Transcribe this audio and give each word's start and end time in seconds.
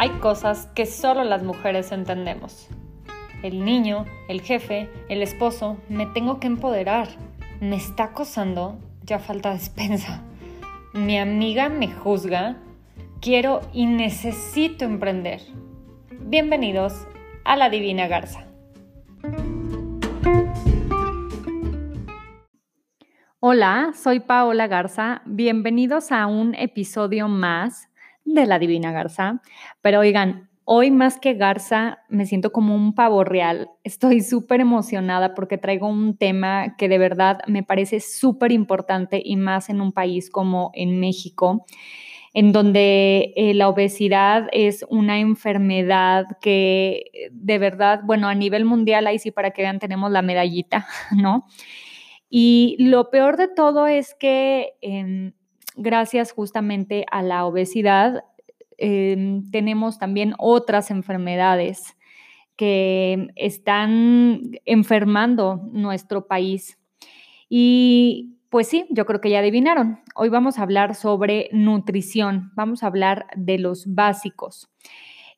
Hay 0.00 0.10
cosas 0.20 0.68
que 0.76 0.86
solo 0.86 1.24
las 1.24 1.42
mujeres 1.42 1.90
entendemos. 1.90 2.68
El 3.42 3.64
niño, 3.64 4.04
el 4.28 4.42
jefe, 4.42 4.88
el 5.08 5.22
esposo, 5.22 5.76
me 5.88 6.06
tengo 6.06 6.38
que 6.38 6.46
empoderar. 6.46 7.08
Me 7.60 7.74
está 7.74 8.04
acosando, 8.04 8.78
ya 9.02 9.18
falta 9.18 9.52
despensa. 9.52 10.22
Mi 10.94 11.18
amiga 11.18 11.68
me 11.68 11.88
juzga. 11.88 12.58
Quiero 13.20 13.60
y 13.72 13.86
necesito 13.86 14.84
emprender. 14.84 15.42
Bienvenidos 16.12 16.94
a 17.44 17.56
la 17.56 17.68
Divina 17.68 18.06
Garza. 18.06 18.46
Hola, 23.40 23.90
soy 23.96 24.20
Paola 24.20 24.68
Garza. 24.68 25.22
Bienvenidos 25.26 26.12
a 26.12 26.28
un 26.28 26.54
episodio 26.54 27.26
más 27.26 27.87
de 28.34 28.46
la 28.46 28.58
Divina 28.58 28.92
Garza. 28.92 29.40
Pero 29.82 30.00
oigan, 30.00 30.48
hoy 30.64 30.90
más 30.90 31.18
que 31.18 31.34
Garza 31.34 31.98
me 32.08 32.26
siento 32.26 32.52
como 32.52 32.74
un 32.74 32.94
pavo 32.94 33.24
real. 33.24 33.70
Estoy 33.84 34.20
súper 34.20 34.60
emocionada 34.60 35.34
porque 35.34 35.58
traigo 35.58 35.88
un 35.88 36.16
tema 36.16 36.76
que 36.76 36.88
de 36.88 36.98
verdad 36.98 37.40
me 37.46 37.62
parece 37.62 38.00
súper 38.00 38.52
importante 38.52 39.20
y 39.24 39.36
más 39.36 39.68
en 39.70 39.80
un 39.80 39.92
país 39.92 40.30
como 40.30 40.70
en 40.74 41.00
México 41.00 41.64
en 42.34 42.52
donde 42.52 43.32
eh, 43.36 43.54
la 43.54 43.68
obesidad 43.68 44.48
es 44.52 44.84
una 44.88 45.18
enfermedad 45.18 46.26
que 46.40 47.30
de 47.32 47.58
verdad, 47.58 48.00
bueno, 48.04 48.28
a 48.28 48.34
nivel 48.34 48.64
mundial, 48.64 49.06
ahí 49.06 49.18
sí 49.18 49.30
para 49.30 49.50
que 49.50 49.62
vean, 49.62 49.78
tenemos 49.78 50.10
la 50.10 50.22
medallita, 50.22 50.86
¿no? 51.16 51.46
Y 52.30 52.76
lo 52.78 53.10
peor 53.10 53.38
de 53.38 53.48
todo 53.48 53.86
es 53.86 54.14
que 54.14 54.74
em, 54.82 55.32
gracias 55.76 56.32
justamente 56.32 57.04
a 57.10 57.22
la 57.22 57.44
obesidad, 57.44 58.24
em, 58.76 59.50
tenemos 59.50 59.98
también 59.98 60.34
otras 60.38 60.90
enfermedades 60.90 61.96
que 62.56 63.28
están 63.36 64.50
enfermando 64.64 65.60
nuestro 65.72 66.26
país. 66.26 66.78
Y 67.48 68.38
pues 68.50 68.68
sí, 68.68 68.86
yo 68.90 69.06
creo 69.06 69.20
que 69.20 69.30
ya 69.30 69.38
adivinaron. 69.40 70.00
Hoy 70.14 70.28
vamos 70.28 70.58
a 70.58 70.62
hablar 70.62 70.94
sobre 70.94 71.48
nutrición, 71.52 72.50
vamos 72.54 72.82
a 72.82 72.88
hablar 72.88 73.26
de 73.36 73.58
los 73.58 73.94
básicos. 73.94 74.68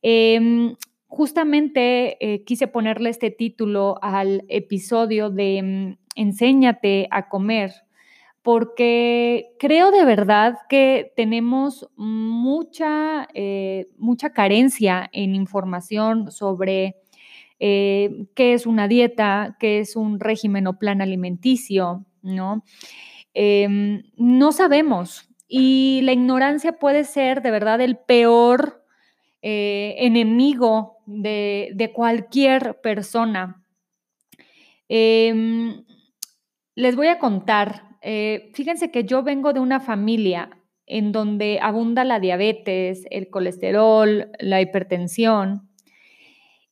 Em, 0.02 0.76
justamente 1.06 2.16
eh, 2.20 2.44
quise 2.44 2.68
ponerle 2.68 3.10
este 3.10 3.30
título 3.30 3.98
al 4.00 4.44
episodio 4.48 5.28
de 5.28 5.62
mm, 5.62 6.00
Enséñate 6.16 7.06
a 7.10 7.28
comer, 7.28 7.72
porque 8.42 9.52
creo 9.58 9.90
de 9.90 10.04
verdad 10.04 10.58
que 10.68 11.12
tenemos 11.16 11.88
mucha, 11.96 13.28
eh, 13.34 13.88
mucha 13.98 14.30
carencia 14.32 15.08
en 15.12 15.34
información 15.34 16.30
sobre 16.30 16.96
eh, 17.58 18.26
qué 18.34 18.54
es 18.54 18.64
una 18.64 18.88
dieta, 18.88 19.56
qué 19.60 19.80
es 19.80 19.94
un 19.94 20.20
régimen 20.20 20.66
o 20.66 20.78
plan 20.78 21.02
alimenticio, 21.02 22.06
¿no? 22.22 22.64
Em, 23.34 24.04
no 24.16 24.52
sabemos 24.52 25.28
y 25.46 26.00
la 26.02 26.12
ignorancia 26.12 26.72
puede 26.72 27.04
ser 27.04 27.42
de 27.42 27.50
verdad 27.50 27.80
el 27.80 27.98
peor 27.98 28.84
eh, 29.42 29.96
enemigo 29.98 30.98
de, 31.06 31.90
cualquier 31.94 32.80
persona. 32.80 33.62
Em, 34.88 35.84
les 36.74 36.96
voy 36.96 37.08
a 37.08 37.18
contar 37.18 37.89
eh, 38.02 38.50
fíjense 38.54 38.90
que 38.90 39.04
yo 39.04 39.22
vengo 39.22 39.52
de 39.52 39.60
una 39.60 39.80
familia 39.80 40.50
en 40.86 41.12
donde 41.12 41.60
abunda 41.62 42.04
la 42.04 42.18
diabetes, 42.18 43.04
el 43.10 43.30
colesterol, 43.30 44.30
la 44.40 44.60
hipertensión. 44.60 45.70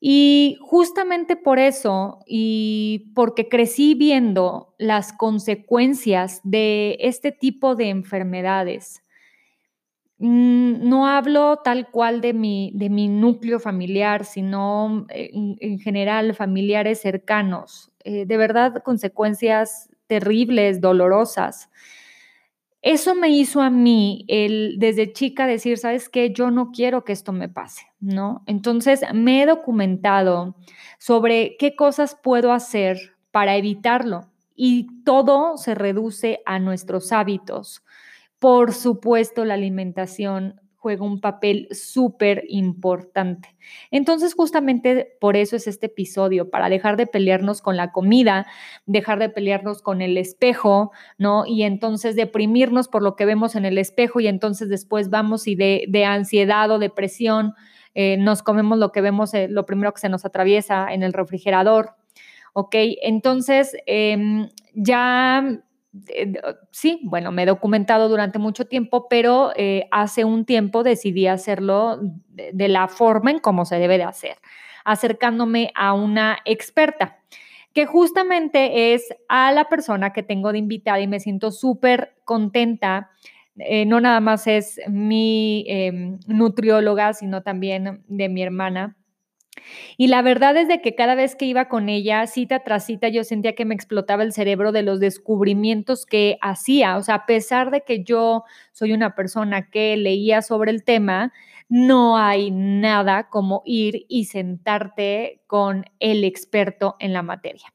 Y 0.01 0.59
justamente 0.61 1.37
por 1.37 1.59
eso, 1.59 2.21
y 2.27 3.13
porque 3.15 3.49
crecí 3.49 3.95
viendo 3.95 4.75
las 4.79 5.13
consecuencias 5.13 6.41
de 6.45 6.97
este 7.01 7.33
tipo 7.33 7.75
de 7.75 7.89
enfermedades, 7.91 9.03
mm, 10.19 10.89
no 10.89 11.07
hablo 11.07 11.59
tal 11.65 11.91
cual 11.91 12.21
de 12.21 12.33
mi, 12.33 12.73
de 12.75 12.91
mi 12.91 13.09
núcleo 13.09 13.59
familiar, 13.61 14.25
sino 14.25 15.07
en, 15.11 15.79
general 15.81 16.35
familiares 16.35 17.01
cercanos. 17.01 17.91
Eh, 18.05 18.25
de 18.25 18.37
verdad, 18.37 18.83
consecuencias 18.85 19.88
terribles, 20.09 20.81
dolorosas. 20.81 21.71
Eso 22.83 23.15
me 23.15 23.29
hizo 23.29 23.61
a 23.61 23.71
mí 23.71 24.25
el 24.29 24.77
desde 24.79 25.13
chica 25.13 25.47
decir, 25.47 25.79
¿sabes 25.79 26.09
qué? 26.09 26.33
Yo 26.33 26.51
no 26.51 26.71
quiero 26.71 27.05
que 27.05 27.13
esto 27.13 27.33
me 27.33 27.49
pase, 27.49 27.87
¿no? 28.01 28.43
Entonces 28.47 29.03
me 29.13 29.43
he 29.43 29.47
documentado 29.47 30.57
sobre 30.99 31.57
qué 31.59 31.77
cosas 31.77 32.17
puedo 32.21 32.53
hacer 32.53 33.17
para 33.31 33.57
evitarlo 33.57 34.31
y 34.55 35.03
todo 35.05 35.57
se 35.57 35.75
reduce 35.75 36.41
a 36.47 36.59
nuestros 36.59 37.13
hábitos. 37.13 37.85
Por 38.39 38.73
supuesto, 38.73 39.45
la 39.45 39.55
alimentación 39.55 40.61
juega 40.79 41.05
un 41.05 41.21
papel 41.21 41.67
súper 41.73 42.45
importante. 42.49 43.57
Entonces, 43.91 44.35
justamente 44.35 45.09
por 45.21 45.37
eso 45.37 45.57
es 45.57 45.67
este 45.67 45.87
episodio, 45.87 46.51
para 46.51 46.69
dejar 46.69 46.97
de 46.97 47.09
pelearnos 47.09 47.61
con 47.61 47.77
la 47.77 47.91
comida, 47.91 48.47
dejar 48.87 49.19
de 49.19 49.29
pelearnos 49.29 49.83
con 49.83 50.01
el 50.01 50.17
espejo, 50.17 50.93
¿no? 51.19 51.45
Y 51.47 51.65
entonces 51.65 52.15
deprimirnos 52.15 52.87
por 52.87 53.03
lo 53.03 53.17
que 53.17 53.25
vemos 53.25 53.57
en 53.57 53.65
el 53.65 53.77
espejo 53.77 54.21
y 54.21 54.29
entonces 54.29 54.69
después 54.69 55.11
vamos 55.11 55.49
y 55.49 55.57
de, 55.57 56.05
ansiedad 56.07 56.71
o 56.71 56.79
depresión 56.79 57.55
eh, 57.95 58.17
nos 58.17 58.43
comemos 58.43 58.79
lo 58.79 58.93
que 58.93 59.01
vemos, 59.01 59.35
eh, 59.35 59.49
lo 59.49 59.67
primero 59.67 59.93
que 59.93 60.01
se 60.01 60.09
nos 60.09 60.25
atraviesa 60.25 60.93
en 60.93 61.03
el 61.03 61.13
refrigerador, 61.13 61.97
¿ok? 62.53 62.75
Entonces, 63.03 63.77
em, 63.87 64.49
ya 64.75 65.61
sí, 66.71 67.01
bueno, 67.05 67.33
me 67.33 67.43
he 67.43 67.47
documentado 67.47 68.09
durante 68.09 68.39
mucho 68.39 68.67
tiempo, 68.67 69.09
pero 69.09 69.53
eh, 69.57 69.89
hace 69.91 70.25
un 70.25 70.45
tiempo 70.45 70.83
decidí 70.83 71.27
hacerlo 71.27 71.99
de, 72.29 72.69
la 72.69 72.89
forma 72.89 73.31
en 73.31 73.39
cómo 73.39 73.65
se 73.65 73.79
debe 73.79 73.99
de 73.99 74.05
hacer, 74.05 74.37
acercándome 74.85 75.73
a 75.75 75.95
una 75.95 76.39
experta 76.45 77.19
que 77.73 77.87
justamente 77.87 78.95
es 78.95 79.09
a 79.29 79.53
la 79.53 79.69
persona 79.69 80.13
que 80.13 80.23
tengo 80.23 80.53
de 80.53 80.59
invitada 80.59 81.01
y 81.01 81.07
me 81.07 81.21
siento 81.21 81.53
súper 81.53 82.17
contenta. 82.25 83.11
Eh, 83.57 83.87
no 83.87 84.01
nada 84.01 84.21
más 84.21 84.47
es 84.47 84.81
mi 84.89 85.65
em, 85.69 86.19
nutrióloga, 86.27 87.13
sino 87.13 87.43
también 87.43 88.03
de 88.09 88.29
mi 88.29 88.43
hermana, 88.43 88.97
y 89.97 90.09
la 90.09 90.23
verdad 90.23 90.57
es 90.57 90.69
de 90.69 90.81
que 90.81 90.95
cada 90.95 91.15
vez 91.15 91.37
que 91.37 91.45
iba 91.45 91.69
con 91.69 91.89
ella, 91.89 92.27
cita 92.27 92.61
tras 92.61 92.87
cita, 92.87 93.09
yo 93.09 93.25
sentía 93.25 93.55
que 93.55 93.65
me 93.65 93.75
explotaba 93.75 94.23
el 94.23 94.33
cerebro 94.33 94.73
de 94.73 94.83
los 94.83 95.01
descubrimientos 95.01 96.07
que 96.07 96.39
hacía. 96.41 96.97
O 96.97 97.03
sea, 97.03 97.17
a 97.17 97.27
pesar 97.27 97.71
de 97.71 97.83
que 97.83 98.05
yo 98.05 98.45
soy 98.73 98.93
una 98.93 99.15
persona 99.15 99.71
que 99.71 99.97
leía 99.97 100.43
sobre 100.43 100.71
el 100.71 100.85
tema, 100.85 101.33
no 101.69 102.17
hay 102.17 102.51
nada 102.51 103.29
como 103.29 103.63
ir 103.65 104.07
y 104.09 104.25
sentarte 104.25 105.43
con 105.47 105.85
el 106.01 106.25
experto 106.25 106.97
en 106.99 107.13
la 107.13 107.23
materia. 107.23 107.73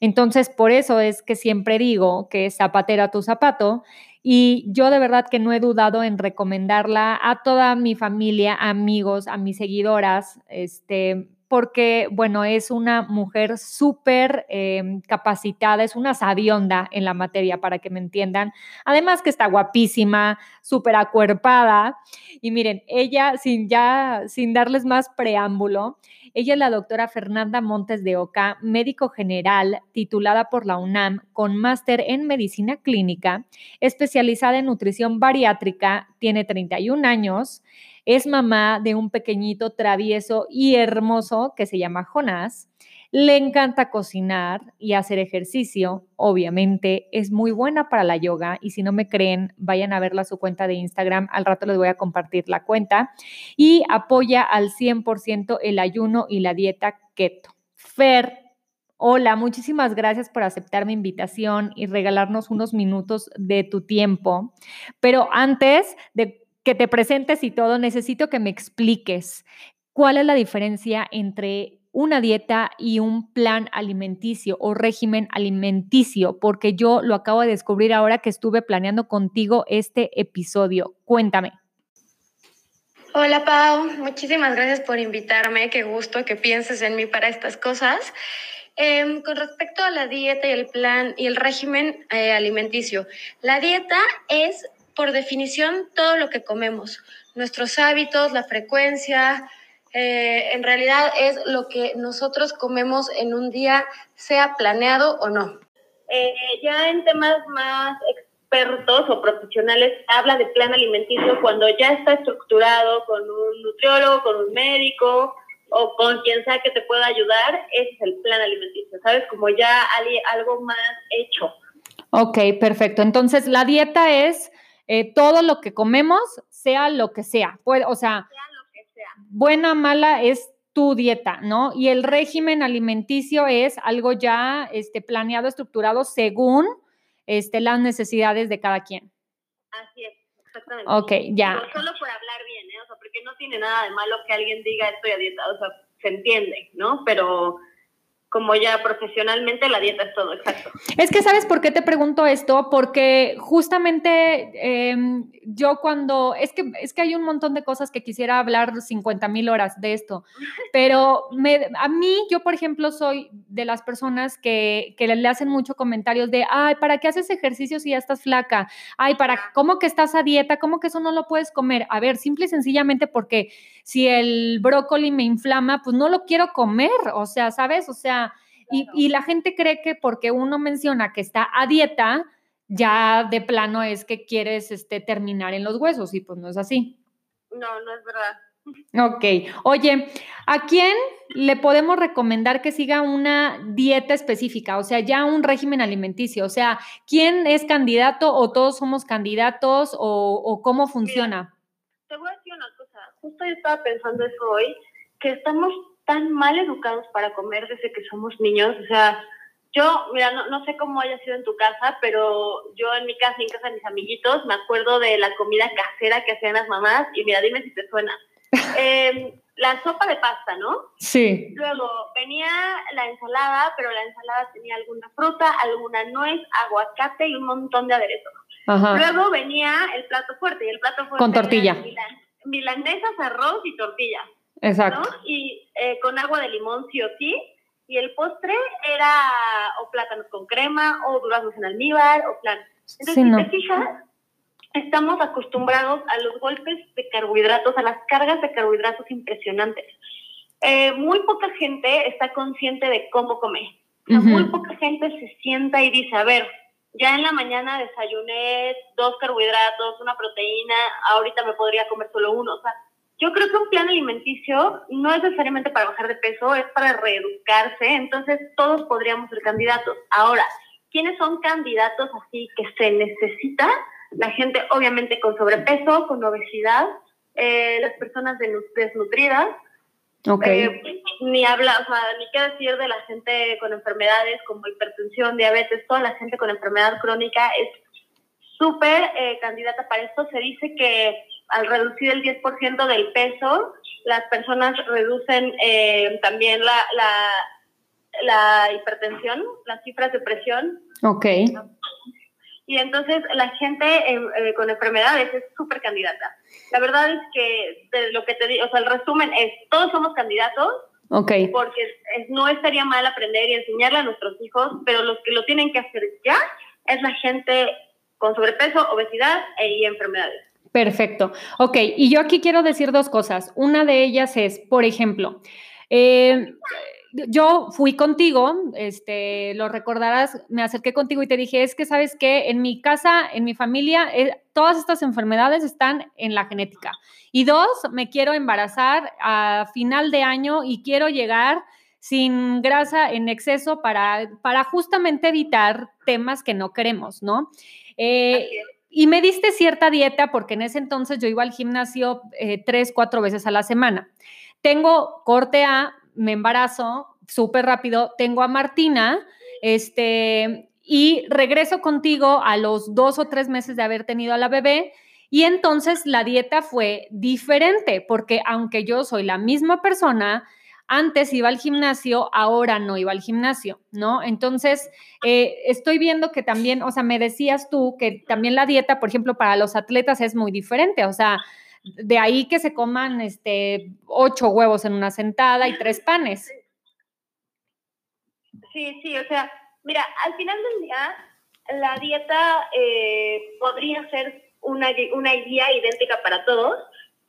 Entonces, 0.00 0.50
por 0.50 0.72
eso 0.72 1.00
es 1.00 1.22
que 1.22 1.36
siempre 1.36 1.78
digo 1.78 2.28
que 2.28 2.50
zapatera 2.50 3.10
tu 3.10 3.22
zapato 3.22 3.82
y 4.22 4.66
yo 4.68 4.90
de 4.90 4.98
verdad 4.98 5.26
que 5.30 5.38
no 5.38 5.52
he 5.52 5.60
dudado 5.60 6.02
en 6.02 6.18
recomendarla 6.18 7.18
a 7.22 7.42
toda 7.42 7.76
mi 7.76 7.94
familia, 7.94 8.56
amigos, 8.56 9.28
a 9.28 9.36
mis 9.36 9.56
seguidoras, 9.56 10.40
este, 10.48 11.28
porque, 11.48 12.08
bueno, 12.10 12.44
es 12.44 12.70
una 12.70 13.02
mujer 13.02 13.58
súper 13.58 14.46
em, 14.48 15.00
capacitada, 15.00 15.84
es 15.84 15.94
una 15.94 16.14
sabionda 16.14 16.88
en 16.90 17.04
la 17.04 17.14
materia, 17.14 17.60
para 17.60 17.78
que 17.78 17.90
me 17.90 18.00
entiendan. 18.00 18.52
Además 18.84 19.22
que 19.22 19.30
está 19.30 19.46
guapísima, 19.46 20.38
súper 20.62 20.96
acuerpada. 20.96 21.98
Y 22.40 22.50
miren, 22.50 22.82
ella, 22.88 23.36
sin 23.36 23.68
ya, 23.68 24.22
sin 24.26 24.52
darles 24.52 24.84
más 24.84 25.08
preámbulo, 25.16 25.98
ella 26.34 26.52
es 26.52 26.58
la 26.58 26.68
doctora 26.68 27.08
Fernanda 27.08 27.60
Montes 27.60 28.04
de 28.04 28.16
Oca, 28.16 28.58
médico 28.60 29.08
general, 29.08 29.80
titulada 29.92 30.50
por 30.50 30.66
la 30.66 30.76
UNAM, 30.76 31.20
con 31.32 31.56
máster 31.56 32.04
en 32.06 32.26
medicina 32.26 32.76
clínica, 32.76 33.46
especializada 33.80 34.58
en 34.58 34.66
nutrición 34.66 35.18
bariátrica, 35.18 36.08
tiene 36.18 36.44
31 36.44 37.08
años, 37.08 37.62
es 38.06 38.26
mamá 38.26 38.80
de 38.82 38.94
un 38.94 39.10
pequeñito 39.10 39.70
travieso 39.70 40.46
y 40.48 40.76
hermoso 40.76 41.54
que 41.56 41.66
se 41.66 41.76
llama 41.76 42.04
Jonás. 42.04 42.70
Le 43.10 43.36
encanta 43.36 43.90
cocinar 43.90 44.74
y 44.78 44.92
hacer 44.92 45.18
ejercicio. 45.18 46.06
Obviamente 46.14 47.08
es 47.12 47.32
muy 47.32 47.50
buena 47.50 47.88
para 47.88 48.04
la 48.04 48.16
yoga 48.16 48.58
y 48.60 48.70
si 48.70 48.82
no 48.84 48.92
me 48.92 49.08
creen, 49.08 49.52
vayan 49.56 49.92
a 49.92 50.00
verla 50.00 50.22
a 50.22 50.24
su 50.24 50.38
cuenta 50.38 50.68
de 50.68 50.74
Instagram. 50.74 51.28
Al 51.32 51.44
rato 51.44 51.66
les 51.66 51.76
voy 51.76 51.88
a 51.88 51.96
compartir 51.96 52.48
la 52.48 52.64
cuenta. 52.64 53.10
Y 53.56 53.82
apoya 53.88 54.42
al 54.42 54.70
100% 54.70 55.58
el 55.60 55.78
ayuno 55.80 56.26
y 56.28 56.40
la 56.40 56.54
dieta 56.54 56.98
keto. 57.14 57.50
Fer, 57.74 58.46
Hola, 58.98 59.36
muchísimas 59.36 59.94
gracias 59.94 60.30
por 60.30 60.42
aceptar 60.42 60.86
mi 60.86 60.94
invitación 60.94 61.70
y 61.76 61.84
regalarnos 61.84 62.50
unos 62.50 62.72
minutos 62.72 63.28
de 63.36 63.62
tu 63.62 63.82
tiempo. 63.82 64.54
Pero 65.00 65.28
antes 65.32 65.96
de 66.14 66.45
que 66.66 66.74
te 66.74 66.88
presentes 66.88 67.44
y 67.44 67.52
todo, 67.52 67.78
necesito 67.78 68.28
que 68.28 68.40
me 68.40 68.50
expliques 68.50 69.44
cuál 69.92 70.16
es 70.16 70.26
la 70.26 70.34
diferencia 70.34 71.06
entre 71.12 71.78
una 71.92 72.20
dieta 72.20 72.72
y 72.76 72.98
un 72.98 73.32
plan 73.32 73.68
alimenticio 73.70 74.56
o 74.58 74.74
régimen 74.74 75.28
alimenticio, 75.30 76.40
porque 76.40 76.74
yo 76.74 77.02
lo 77.02 77.14
acabo 77.14 77.42
de 77.42 77.46
descubrir 77.46 77.94
ahora 77.94 78.18
que 78.18 78.30
estuve 78.30 78.62
planeando 78.62 79.06
contigo 79.06 79.64
este 79.68 80.10
episodio. 80.20 80.96
Cuéntame. 81.04 81.52
Hola 83.14 83.44
Pau, 83.44 83.84
muchísimas 83.98 84.56
gracias 84.56 84.80
por 84.80 84.98
invitarme, 84.98 85.70
qué 85.70 85.84
gusto 85.84 86.24
que 86.24 86.34
pienses 86.34 86.82
en 86.82 86.96
mí 86.96 87.06
para 87.06 87.28
estas 87.28 87.56
cosas. 87.56 88.12
Em, 88.74 89.22
con 89.22 89.36
respecto 89.36 89.84
a 89.84 89.90
la 89.90 90.08
dieta 90.08 90.48
y 90.48 90.50
el 90.50 90.66
plan 90.66 91.14
y 91.16 91.26
el 91.26 91.36
régimen 91.36 92.06
eh, 92.10 92.32
alimenticio, 92.32 93.06
la 93.40 93.60
dieta 93.60 93.98
es 94.28 94.66
por 94.96 95.12
definición 95.12 95.88
todo 95.94 96.16
lo 96.16 96.30
que 96.30 96.42
comemos, 96.42 97.02
nuestros 97.34 97.78
hábitos, 97.78 98.32
la 98.32 98.44
frecuencia, 98.44 99.48
eh, 99.92 100.50
en 100.52 100.62
realidad 100.62 101.12
es 101.20 101.38
lo 101.46 101.68
que 101.68 101.92
nosotros 101.96 102.52
comemos 102.52 103.08
en 103.10 103.34
un 103.34 103.50
día, 103.50 103.84
sea 104.14 104.54
planeado 104.56 105.18
o 105.20 105.28
no. 105.28 105.60
Eh, 106.08 106.34
ya 106.62 106.88
en 106.88 107.04
temas 107.04 107.36
más 107.48 107.98
expertos 108.16 109.10
o 109.10 109.20
profesionales 109.20 109.92
habla 110.08 110.38
de 110.38 110.46
plan 110.46 110.72
alimenticio 110.72 111.40
cuando 111.40 111.68
ya 111.78 111.92
está 111.92 112.14
estructurado 112.14 113.04
con 113.04 113.22
un 113.22 113.62
nutriólogo, 113.62 114.22
con 114.22 114.36
un 114.36 114.52
médico 114.52 115.34
o 115.70 115.94
con 115.96 116.20
quien 116.22 116.44
sea 116.44 116.60
que 116.60 116.70
te 116.70 116.82
pueda 116.82 117.06
ayudar, 117.06 117.66
ese 117.72 117.90
es 117.90 118.00
el 118.00 118.14
plan 118.22 118.40
alimenticio, 118.40 118.98
¿sabes? 119.02 119.24
Como 119.28 119.48
ya 119.50 119.82
algo 120.32 120.60
más 120.60 120.76
hecho. 121.10 121.52
Ok, 122.10 122.38
perfecto. 122.60 123.02
Entonces, 123.02 123.46
la 123.46 123.64
dieta 123.64 124.10
es 124.10 124.52
eh, 124.88 125.12
todo 125.12 125.42
lo 125.42 125.60
que 125.60 125.74
comemos, 125.74 126.20
sea 126.48 126.88
lo 126.90 127.12
que 127.12 127.22
sea. 127.22 127.58
Puede, 127.64 127.84
o 127.84 127.94
sea, 127.94 128.28
buena, 129.30 129.74
mala 129.74 130.22
es 130.22 130.50
tu 130.72 130.94
dieta, 130.94 131.40
¿no? 131.42 131.72
Y 131.74 131.88
el 131.88 132.02
régimen 132.02 132.62
alimenticio 132.62 133.46
es 133.46 133.78
algo 133.82 134.12
ya 134.12 134.68
este, 134.72 135.00
planeado, 135.00 135.48
estructurado 135.48 136.04
según 136.04 136.66
este, 137.26 137.60
las 137.60 137.80
necesidades 137.80 138.48
de 138.48 138.60
cada 138.60 138.84
quien. 138.84 139.10
Así 139.70 140.04
es, 140.04 140.14
exactamente. 140.46 140.90
Ok, 140.92 141.12
ya. 141.34 141.54
solo 141.72 141.92
por 141.98 142.08
hablar 142.08 142.40
bien, 142.46 142.66
¿eh? 142.70 142.80
O 142.82 142.86
sea, 142.86 142.96
porque 142.96 143.22
no 143.24 143.34
tiene 143.36 143.58
nada 143.58 143.84
de 143.84 143.90
malo 143.90 144.16
que 144.26 144.34
alguien 144.34 144.62
diga 144.62 144.88
estoy 144.90 145.12
a 145.12 145.16
dieta, 145.16 145.42
o 145.48 145.58
sea, 145.58 145.68
se 146.00 146.08
entiende, 146.08 146.70
¿no? 146.74 147.02
Pero 147.04 147.56
como 148.36 148.54
ya 148.54 148.82
profesionalmente 148.82 149.66
la 149.70 149.80
dieta 149.80 150.02
es 150.02 150.14
todo, 150.14 150.34
exacto. 150.34 150.70
Es 150.98 151.10
que, 151.10 151.22
¿sabes 151.22 151.46
por 151.46 151.62
qué 151.62 151.70
te 151.70 151.80
pregunto 151.80 152.26
esto? 152.26 152.68
Porque 152.70 153.34
justamente 153.38 154.50
em, 154.90 155.30
yo 155.42 155.78
cuando, 155.80 156.34
es 156.34 156.52
que, 156.52 156.70
es 156.82 156.92
que 156.92 157.00
hay 157.00 157.14
un 157.14 157.22
montón 157.22 157.54
de 157.54 157.64
cosas 157.64 157.90
que 157.90 158.02
quisiera 158.02 158.38
hablar 158.38 158.78
50 158.78 159.26
mil 159.28 159.48
horas 159.48 159.80
de 159.80 159.94
esto, 159.94 160.22
pero 160.70 161.28
me, 161.32 161.70
a 161.78 161.88
mí, 161.88 162.14
yo 162.30 162.40
por 162.40 162.52
ejemplo, 162.52 162.92
soy 162.92 163.30
de 163.32 163.64
las 163.64 163.80
personas 163.80 164.36
que, 164.36 164.94
le 164.98 165.28
hacen 165.28 165.48
mucho 165.48 165.74
comentarios 165.74 166.30
de, 166.30 166.44
ay, 166.50 166.74
¿para 166.74 166.98
qué 166.98 167.08
haces 167.08 167.30
ejercicio 167.30 167.80
si 167.80 167.92
ya 167.92 167.96
estás 167.96 168.20
flaca? 168.20 168.68
Ay, 168.98 169.14
¿para 169.14 169.40
cómo 169.54 169.78
que 169.78 169.86
estás 169.86 170.14
a 170.14 170.22
dieta? 170.22 170.58
¿Cómo 170.58 170.78
que 170.78 170.88
eso 170.88 171.00
no 171.00 171.10
lo 171.10 171.26
puedes 171.26 171.50
comer? 171.50 171.86
A 171.88 172.00
ver, 172.00 172.18
simple 172.18 172.44
y 172.44 172.48
sencillamente 172.48 173.06
porque 173.06 173.50
si 173.86 174.08
el 174.08 174.58
brócoli 174.58 175.12
me 175.12 175.22
inflama, 175.22 175.80
pues 175.84 175.94
no 175.94 176.08
lo 176.08 176.24
quiero 176.24 176.48
comer, 176.52 176.90
o 177.14 177.24
sea, 177.24 177.52
¿sabes? 177.52 177.88
O 177.88 177.94
sea, 177.94 178.34
y, 178.68 179.08
la 179.10 179.22
gente 179.22 179.54
cree 179.54 179.80
que 179.80 179.94
porque 179.94 180.32
uno 180.32 180.58
menciona 180.58 181.12
que 181.12 181.20
está 181.20 181.48
a 181.54 181.68
dieta, 181.68 182.24
ya 182.66 183.28
de 183.30 183.40
plano 183.40 183.84
es 183.84 184.04
que 184.04 184.26
quieres 184.26 184.72
este, 184.72 184.98
terminar 184.98 185.54
en 185.54 185.62
los 185.62 185.76
huesos 185.76 186.14
y 186.14 186.20
pues 186.20 186.36
no 186.36 186.48
es 186.48 186.56
así. 186.56 186.98
No, 187.52 187.80
no 187.80 187.94
es 187.94 188.04
verdad. 188.04 189.14
Ok. 189.14 189.54
Oye, 189.62 190.08
¿a 190.48 190.66
quién 190.66 190.96
le 191.28 191.54
podemos 191.54 191.96
recomendar 191.96 192.62
que 192.62 192.72
siga 192.72 193.02
una 193.02 193.64
dieta 193.68 194.14
específica? 194.14 194.78
O 194.78 194.82
sea, 194.82 194.98
ya 194.98 195.24
un 195.24 195.44
régimen 195.44 195.80
alimenticio. 195.80 196.44
O 196.44 196.48
sea, 196.48 196.80
¿quién 197.06 197.46
es 197.46 197.64
candidato 197.64 198.34
o 198.34 198.50
todos 198.50 198.78
somos 198.78 199.04
candidatos 199.04 199.96
o, 199.96 200.60
cómo 200.64 200.88
funciona? 200.88 201.52
te 202.08 202.16
voy 202.16 202.28
a 202.28 202.32
decir 202.32 202.52
una 202.52 202.66
cosa. 202.76 202.85
Justo 203.26 203.44
yo 203.44 203.54
estaba 203.54 203.82
pensando 203.82 204.24
eso 204.24 204.50
hoy, 204.50 204.76
que 205.18 205.30
estamos 205.30 205.72
tan 206.04 206.32
mal 206.32 206.56
educados 206.56 207.04
para 207.12 207.34
comer 207.34 207.66
desde 207.66 207.92
que 207.92 208.04
somos 208.04 208.38
niños. 208.40 208.76
O 208.84 208.86
sea, 208.86 209.20
yo, 209.72 210.06
mira, 210.12 210.30
no, 210.30 210.48
no, 210.48 210.64
sé 210.64 210.76
cómo 210.76 211.00
haya 211.00 211.18
sido 211.18 211.34
en 211.34 211.42
tu 211.42 211.56
casa, 211.56 211.98
pero 212.00 212.72
yo 212.76 212.94
en 212.94 213.04
mi 213.04 213.18
casa 213.18 213.34
en 213.40 213.48
casa 213.48 213.68
de 213.68 213.74
mis 213.74 213.84
amiguitos 213.84 214.46
me 214.46 214.54
acuerdo 214.54 215.00
de 215.00 215.18
la 215.18 215.34
comida 215.34 215.68
casera 215.74 216.24
que 216.24 216.32
hacían 216.32 216.54
las 216.54 216.68
mamás 216.68 217.08
y 217.14 217.24
mira, 217.24 217.40
dime 217.40 217.62
si 217.62 217.74
te 217.74 217.88
suena. 217.88 218.16
Em, 218.78 219.32
la 219.56 219.82
sopa 219.82 220.06
de 220.06 220.16
pasta, 220.16 220.56
¿no? 220.58 220.92
Sí. 220.98 221.48
Luego 221.54 221.88
venía 222.14 222.46
la 222.92 223.08
ensalada, 223.08 223.72
pero 223.76 223.90
la 223.90 224.04
ensalada 224.04 224.50
tenía 224.52 224.76
alguna 224.76 225.10
fruta, 225.16 225.50
alguna 225.62 226.04
nuez, 226.10 226.40
aguacate 226.64 227.26
y 227.26 227.34
un 227.34 227.46
montón 227.46 227.88
de 227.88 227.94
aderezos. 227.94 228.32
Luego 228.66 229.30
venía 229.30 229.72
el 229.94 230.04
plato 230.06 230.36
fuerte 230.38 230.66
y 230.66 230.68
el 230.68 230.78
plato 230.78 231.06
fuerte 231.06 231.18
con 231.18 231.32
tortilla. 231.32 231.76
Milanesas, 232.46 233.12
arroz 233.18 233.60
y 233.64 233.76
tortilla. 233.76 234.20
Exacto. 234.62 235.08
Y 235.24 235.68
eh, 235.74 235.98
con 236.00 236.18
agua 236.18 236.40
de 236.40 236.48
limón 236.48 236.86
sí 236.90 237.02
o 237.02 237.08
sí. 237.18 237.34
Y 237.88 237.98
el 237.98 238.14
postre 238.14 238.54
era 238.84 239.12
o 239.82 239.90
plátanos 239.90 240.26
con 240.30 240.46
crema 240.46 241.00
o 241.06 241.20
duraznos 241.20 241.54
en 241.56 241.66
almíbar 241.66 242.24
o 242.28 242.40
plan. 242.40 242.58
Entonces, 242.98 243.24
si 243.24 243.36
te 243.36 243.50
fijas, 243.50 244.02
estamos 244.74 245.20
acostumbrados 245.20 246.02
a 246.08 246.18
los 246.22 246.40
golpes 246.40 246.78
de 246.94 247.08
carbohidratos, 247.10 247.76
a 247.76 247.82
las 247.82 247.98
cargas 248.08 248.40
de 248.40 248.52
carbohidratos 248.52 249.08
impresionantes. 249.10 249.84
Eh, 250.62 250.92
muy 250.92 251.20
poca 251.20 251.48
gente 251.58 252.08
está 252.08 252.32
consciente 252.32 252.88
de 252.88 253.08
cómo 253.10 253.38
comer. 253.38 253.64
Muy 254.08 254.44
poca 254.44 254.76
gente 254.76 255.10
se 255.10 255.36
sienta 255.42 255.82
y 255.82 255.90
dice, 255.90 256.14
a 256.14 256.22
ver, 256.22 256.48
ya 256.98 257.14
en 257.14 257.22
la 257.22 257.32
mañana 257.32 257.78
desayuné 257.78 258.76
dos 258.96 259.16
carbohidratos, 259.20 260.00
una 260.00 260.16
proteína, 260.16 260.74
ahorita 261.10 261.44
me 261.44 261.54
podría 261.54 261.88
comer 261.88 262.08
solo 262.12 262.32
uno. 262.32 262.54
O 262.54 262.60
sea, 262.62 262.72
yo 263.18 263.32
creo 263.32 263.48
que 263.50 263.56
un 263.56 263.70
plan 263.70 263.88
alimenticio 263.88 264.82
no 264.90 265.12
es 265.12 265.22
necesariamente 265.22 265.70
para 265.70 265.86
bajar 265.86 266.08
de 266.08 266.16
peso, 266.16 266.54
es 266.54 266.66
para 266.74 266.94
reeducarse, 266.94 267.86
entonces 267.86 268.40
todos 268.56 268.82
podríamos 268.82 269.30
ser 269.30 269.40
candidatos. 269.40 269.96
Ahora, 270.10 270.44
¿quiénes 270.90 271.16
son 271.18 271.40
candidatos 271.40 272.10
así 272.22 272.48
que 272.56 272.64
se 272.76 272.90
necesita? 272.90 273.68
La 274.10 274.30
gente 274.32 274.62
obviamente 274.70 275.18
con 275.20 275.36
sobrepeso, 275.36 276.06
con 276.06 276.22
obesidad, 276.22 276.88
eh, 277.34 277.78
las 277.80 277.92
personas 277.94 278.38
desnutridas, 278.74 279.48
okay. 280.28 280.64
Eh, 280.64 281.02
ni 281.20 281.44
habla, 281.44 281.72
o 281.80 281.84
sea, 281.84 282.02
ni 282.18 282.26
qué 282.32 282.40
decir 282.52 282.76
de 282.76 282.88
la 282.88 283.00
gente 283.06 283.56
con 283.60 283.72
enfermedades 283.72 284.40
como 284.46 284.66
hipertensión, 284.66 285.36
diabetes, 285.36 285.86
toda 285.86 286.00
la 286.00 286.14
gente 286.14 286.36
con 286.36 286.50
enfermedad 286.50 287.00
crónica 287.00 287.50
es 287.58 287.68
súper 288.58 289.10
eh, 289.16 289.38
candidata 289.40 289.88
para 289.88 290.02
esto. 290.02 290.26
Se 290.30 290.38
dice 290.38 290.74
que 290.76 291.16
al 291.48 291.66
reducir 291.66 292.10
el 292.10 292.22
10% 292.22 292.86
del 292.86 293.12
peso, 293.12 293.74
las 294.04 294.22
personas 294.30 294.74
reducen 294.86 295.54
eh, 295.62 296.18
también 296.22 296.64
la, 296.64 296.76
la, 296.96 297.30
la, 298.22 298.72
hipertensión, 298.72 299.42
las 299.66 299.82
cifras 299.84 300.12
de 300.12 300.20
presión. 300.20 300.80
Ok. 301.02 301.26
Y 302.66 302.78
entonces 302.78 303.22
la 303.34 303.50
gente 303.56 303.86
eh, 303.86 304.54
con 304.54 304.68
enfermedades 304.68 305.32
es 305.32 305.44
súper 305.56 305.80
candidata. 305.80 306.36
La 306.72 306.80
verdad 306.80 307.12
es 307.12 307.20
que 307.32 307.88
de 307.92 308.12
lo 308.12 308.24
que 308.24 308.34
te 308.34 308.48
digo, 308.48 308.64
o 308.66 308.68
sea, 308.68 308.80
el 308.80 308.86
resumen 308.86 309.32
es, 309.32 309.52
todos 309.70 309.92
somos 309.92 310.14
candidatos. 310.14 310.68
Ok. 311.08 311.32
Porque 311.52 312.00
no 312.28 312.48
estaría 312.48 312.84
mal 312.84 313.06
aprender 313.06 313.48
y 313.48 313.54
enseñarle 313.54 313.98
a 313.98 314.02
nuestros 314.02 314.34
hijos, 314.40 314.72
pero 314.84 315.04
los 315.04 315.18
que 315.24 315.30
lo 315.30 315.44
tienen 315.44 315.72
que 315.72 315.78
hacer 315.78 316.02
ya 316.24 316.36
es 316.86 317.00
la 317.02 317.12
gente 317.14 317.68
con 318.18 318.34
sobrepeso, 318.34 318.90
obesidad 318.90 319.44
e, 319.58 319.68
y 319.68 319.84
enfermedades. 319.84 320.42
Perfecto. 320.72 321.32
Ok, 321.58 321.76
y 321.96 322.10
yo 322.10 322.20
aquí 322.20 322.40
quiero 322.40 322.62
decir 322.62 322.90
dos 322.90 323.08
cosas. 323.08 323.52
Una 323.54 323.84
de 323.84 324.02
ellas 324.02 324.36
es, 324.36 324.58
por 324.58 324.84
ejemplo, 324.84 325.40
eh, 325.88 326.54
yo 327.28 327.68
fui 327.72 327.94
contigo, 327.94 328.54
este, 328.74 329.54
lo 329.54 329.68
recordarás, 329.68 330.42
me 330.48 330.62
acerqué 330.62 330.92
contigo 330.92 331.22
y 331.22 331.26
te 331.26 331.36
dije, 331.36 331.62
es 331.62 331.74
que 331.74 331.86
sabes 331.86 332.16
que 332.16 332.50
en 332.50 332.62
mi 332.62 332.80
casa, 332.80 333.22
en 333.32 333.44
mi 333.44 333.54
familia, 333.54 334.08
eh, 334.12 334.40
todas 334.52 334.76
estas 334.78 335.02
enfermedades 335.02 335.64
están 335.64 336.10
en 336.16 336.34
la 336.34 336.46
genética. 336.46 336.92
Y 337.32 337.44
dos, 337.44 337.68
me 337.92 338.10
quiero 338.10 338.32
embarazar 338.32 339.12
a 339.20 339.66
final 339.72 340.10
de 340.10 340.22
año 340.22 340.64
y 340.64 340.82
quiero 340.82 341.08
llegar 341.08 341.62
sin 341.98 342.62
grasa 342.62 343.10
en 343.10 343.28
exceso 343.28 343.82
para, 343.82 344.30
para 344.42 344.64
justamente 344.64 345.28
evitar 345.28 345.90
temas 346.04 346.42
que 346.42 346.54
no 346.54 346.72
queremos, 346.72 347.22
¿no? 347.22 347.50
Eh, 347.96 348.48
y 348.88 349.06
me 349.06 349.20
diste 349.20 349.52
cierta 349.52 349.90
dieta 349.90 350.30
porque 350.30 350.54
en 350.54 350.62
ese 350.62 350.78
entonces 350.78 351.18
yo 351.18 351.28
iba 351.28 351.42
al 351.42 351.52
gimnasio 351.52 352.22
eh, 352.38 352.62
tres, 352.64 352.92
cuatro 352.94 353.20
veces 353.20 353.46
a 353.46 353.50
la 353.50 353.62
semana. 353.62 354.08
Tengo 354.62 355.22
corte 355.24 355.64
A, 355.64 355.94
me 356.16 356.32
embarazo 356.32 357.06
súper 357.28 357.66
rápido, 357.66 358.12
tengo 358.18 358.42
a 358.42 358.48
Martina, 358.48 359.18
este, 359.62 360.70
y 360.82 361.24
regreso 361.28 361.80
contigo 361.80 362.42
a 362.44 362.56
los 362.56 362.94
dos 362.94 363.18
o 363.18 363.26
tres 363.26 363.48
meses 363.48 363.76
de 363.76 363.82
haber 363.82 364.04
tenido 364.04 364.34
a 364.34 364.38
la 364.38 364.48
bebé 364.48 364.92
Y 365.30 365.42
entonces 365.42 366.02
la 366.04 366.22
dieta 366.22 366.62
fue 366.62 367.08
diferente, 367.10 368.04
porque 368.06 368.40
aunque 368.46 368.84
yo 368.84 369.02
soy 369.02 369.24
la 369.24 369.38
misma 369.38 369.82
persona, 369.82 370.44
antes 370.88 371.32
iba 371.32 371.48
al 371.48 371.58
gimnasio, 371.58 372.30
ahora 372.32 372.78
no 372.78 372.96
iba 372.96 373.10
al 373.10 373.20
gimnasio, 373.20 373.80
¿no? 373.90 374.22
Entonces, 374.22 374.88
eh, 375.24 375.56
estoy 375.66 375.98
viendo 375.98 376.30
que 376.30 376.44
también, 376.44 376.84
o 376.84 376.92
sea, 376.92 377.02
me 377.02 377.18
decías 377.18 377.68
tú 377.70 377.96
que 377.98 378.22
también 378.28 378.54
la 378.54 378.66
dieta, 378.66 379.00
por 379.00 379.08
ejemplo, 379.08 379.34
para 379.34 379.56
los 379.56 379.74
atletas 379.74 380.20
es 380.20 380.36
muy 380.36 380.52
diferente, 380.52 381.04
o 381.04 381.12
sea, 381.12 381.38
de 381.94 382.18
ahí 382.18 382.46
que 382.48 382.58
se 382.58 382.74
coman 382.74 383.20
este, 383.20 383.90
ocho 384.06 384.48
huevos 384.48 384.84
en 384.84 384.92
una 384.92 385.10
sentada 385.10 385.68
y 385.68 385.78
tres 385.78 386.00
panes. 386.00 386.52
Sí, 388.72 389.00
sí, 389.02 389.16
o 389.16 389.24
sea, 389.24 389.50
mira, 389.84 390.04
al 390.24 390.34
final 390.34 390.58
del 390.62 390.82
día, 390.82 391.16
la 391.80 391.98
dieta 391.98 392.68
eh, 392.76 393.56
podría 393.60 394.08
ser 394.10 394.52
una, 394.60 394.88
una 395.14 395.32
guía 395.32 395.72
idéntica 395.72 396.20
para 396.22 396.44
todos, 396.44 396.74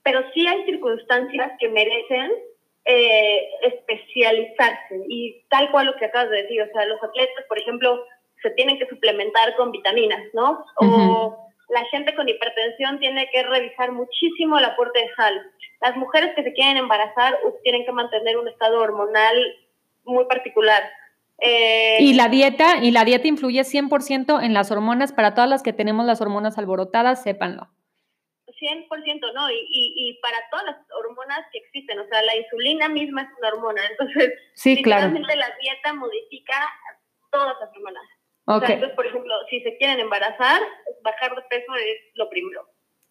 pero 0.04 0.22
sí 0.34 0.48
hay 0.48 0.66
circunstancias 0.66 1.52
que 1.60 1.70
merecen 1.70 2.32
eh, 2.86 3.50
especializarse 3.64 5.04
y 5.08 5.44
tal 5.50 5.70
cual 5.72 5.88
lo 5.88 5.96
que 5.98 6.06
acabas 6.06 6.30
de 6.32 6.44
decir, 6.44 6.62
o 6.62 6.72
sea, 6.72 6.86
los 6.86 7.04
atletas, 7.04 7.46
por 7.48 7.60
ejemplo, 7.60 8.04
se 8.42 8.50
tienen 8.52 8.78
que 8.80 8.88
suplementar 8.88 9.56
con 9.56 9.72
vitaminas, 9.72 10.22
¿no? 10.34 10.66
O 10.78 11.47
la 11.70 11.84
gente 11.86 12.16
con 12.16 12.30
hipertensión 12.30 13.00
tiene 13.00 13.30
que 13.32 13.44
revisar 13.44 13.92
muchísimo 13.92 14.58
el 14.58 14.66
aporte 14.66 15.00
de 15.00 15.14
sal. 15.16 15.52
Las 15.82 15.96
mujeres 15.98 16.34
que 16.36 16.44
se 16.44 16.54
quieren 16.54 16.78
embarazar 16.78 17.38
tienen 17.64 17.86
que 17.86 17.92
mantener 17.92 18.38
un 18.38 18.48
estado 18.48 18.80
hormonal 18.80 19.36
muy 20.06 20.26
particular. 20.26 20.84
Eh, 21.40 21.98
y 22.00 22.14
la 22.14 22.30
dieta, 22.30 22.78
y 22.82 22.92
la 22.92 23.06
dieta 23.06 23.28
influye 23.28 23.62
100% 23.62 24.44
en 24.44 24.54
las 24.54 24.72
hormonas, 24.72 25.12
para 25.12 25.36
todas 25.36 25.50
las 25.50 25.62
que 25.62 25.74
tenemos 25.74 26.06
las 26.06 26.22
hormonas 26.22 26.58
alborotadas, 26.58 27.22
sépanlo. 27.22 27.68
100%, 28.48 29.34
¿no? 29.36 29.52
Y, 29.52 29.68
y, 29.70 30.20
para 30.20 30.38
todas 30.50 30.66
las 30.66 30.78
hormonas 30.98 31.46
que 31.52 31.60
existen, 31.60 32.00
o 32.00 32.08
sea, 32.08 32.24
la 32.24 32.36
insulina 32.36 32.90
misma 32.90 33.22
es 33.22 33.28
una 33.38 33.50
hormona, 33.50 33.82
entonces, 33.92 34.34
sí, 34.56 34.82
claro. 34.82 35.10
la 35.10 35.56
dieta 35.62 35.94
modifica 35.94 36.56
todas 37.30 37.56
las 37.60 37.70
hormonas. 37.70 38.04
Entonces, 38.48 38.92
por 38.96 39.06
ejemplo, 39.06 39.34
si 39.50 39.62
se 39.62 39.78
quieren 39.78 40.00
embarazar, 40.00 40.62
bajar 41.04 41.36
de 41.36 41.42
peso 41.50 41.76
es 41.76 41.98
lo 42.16 42.30
primero. 42.30 42.62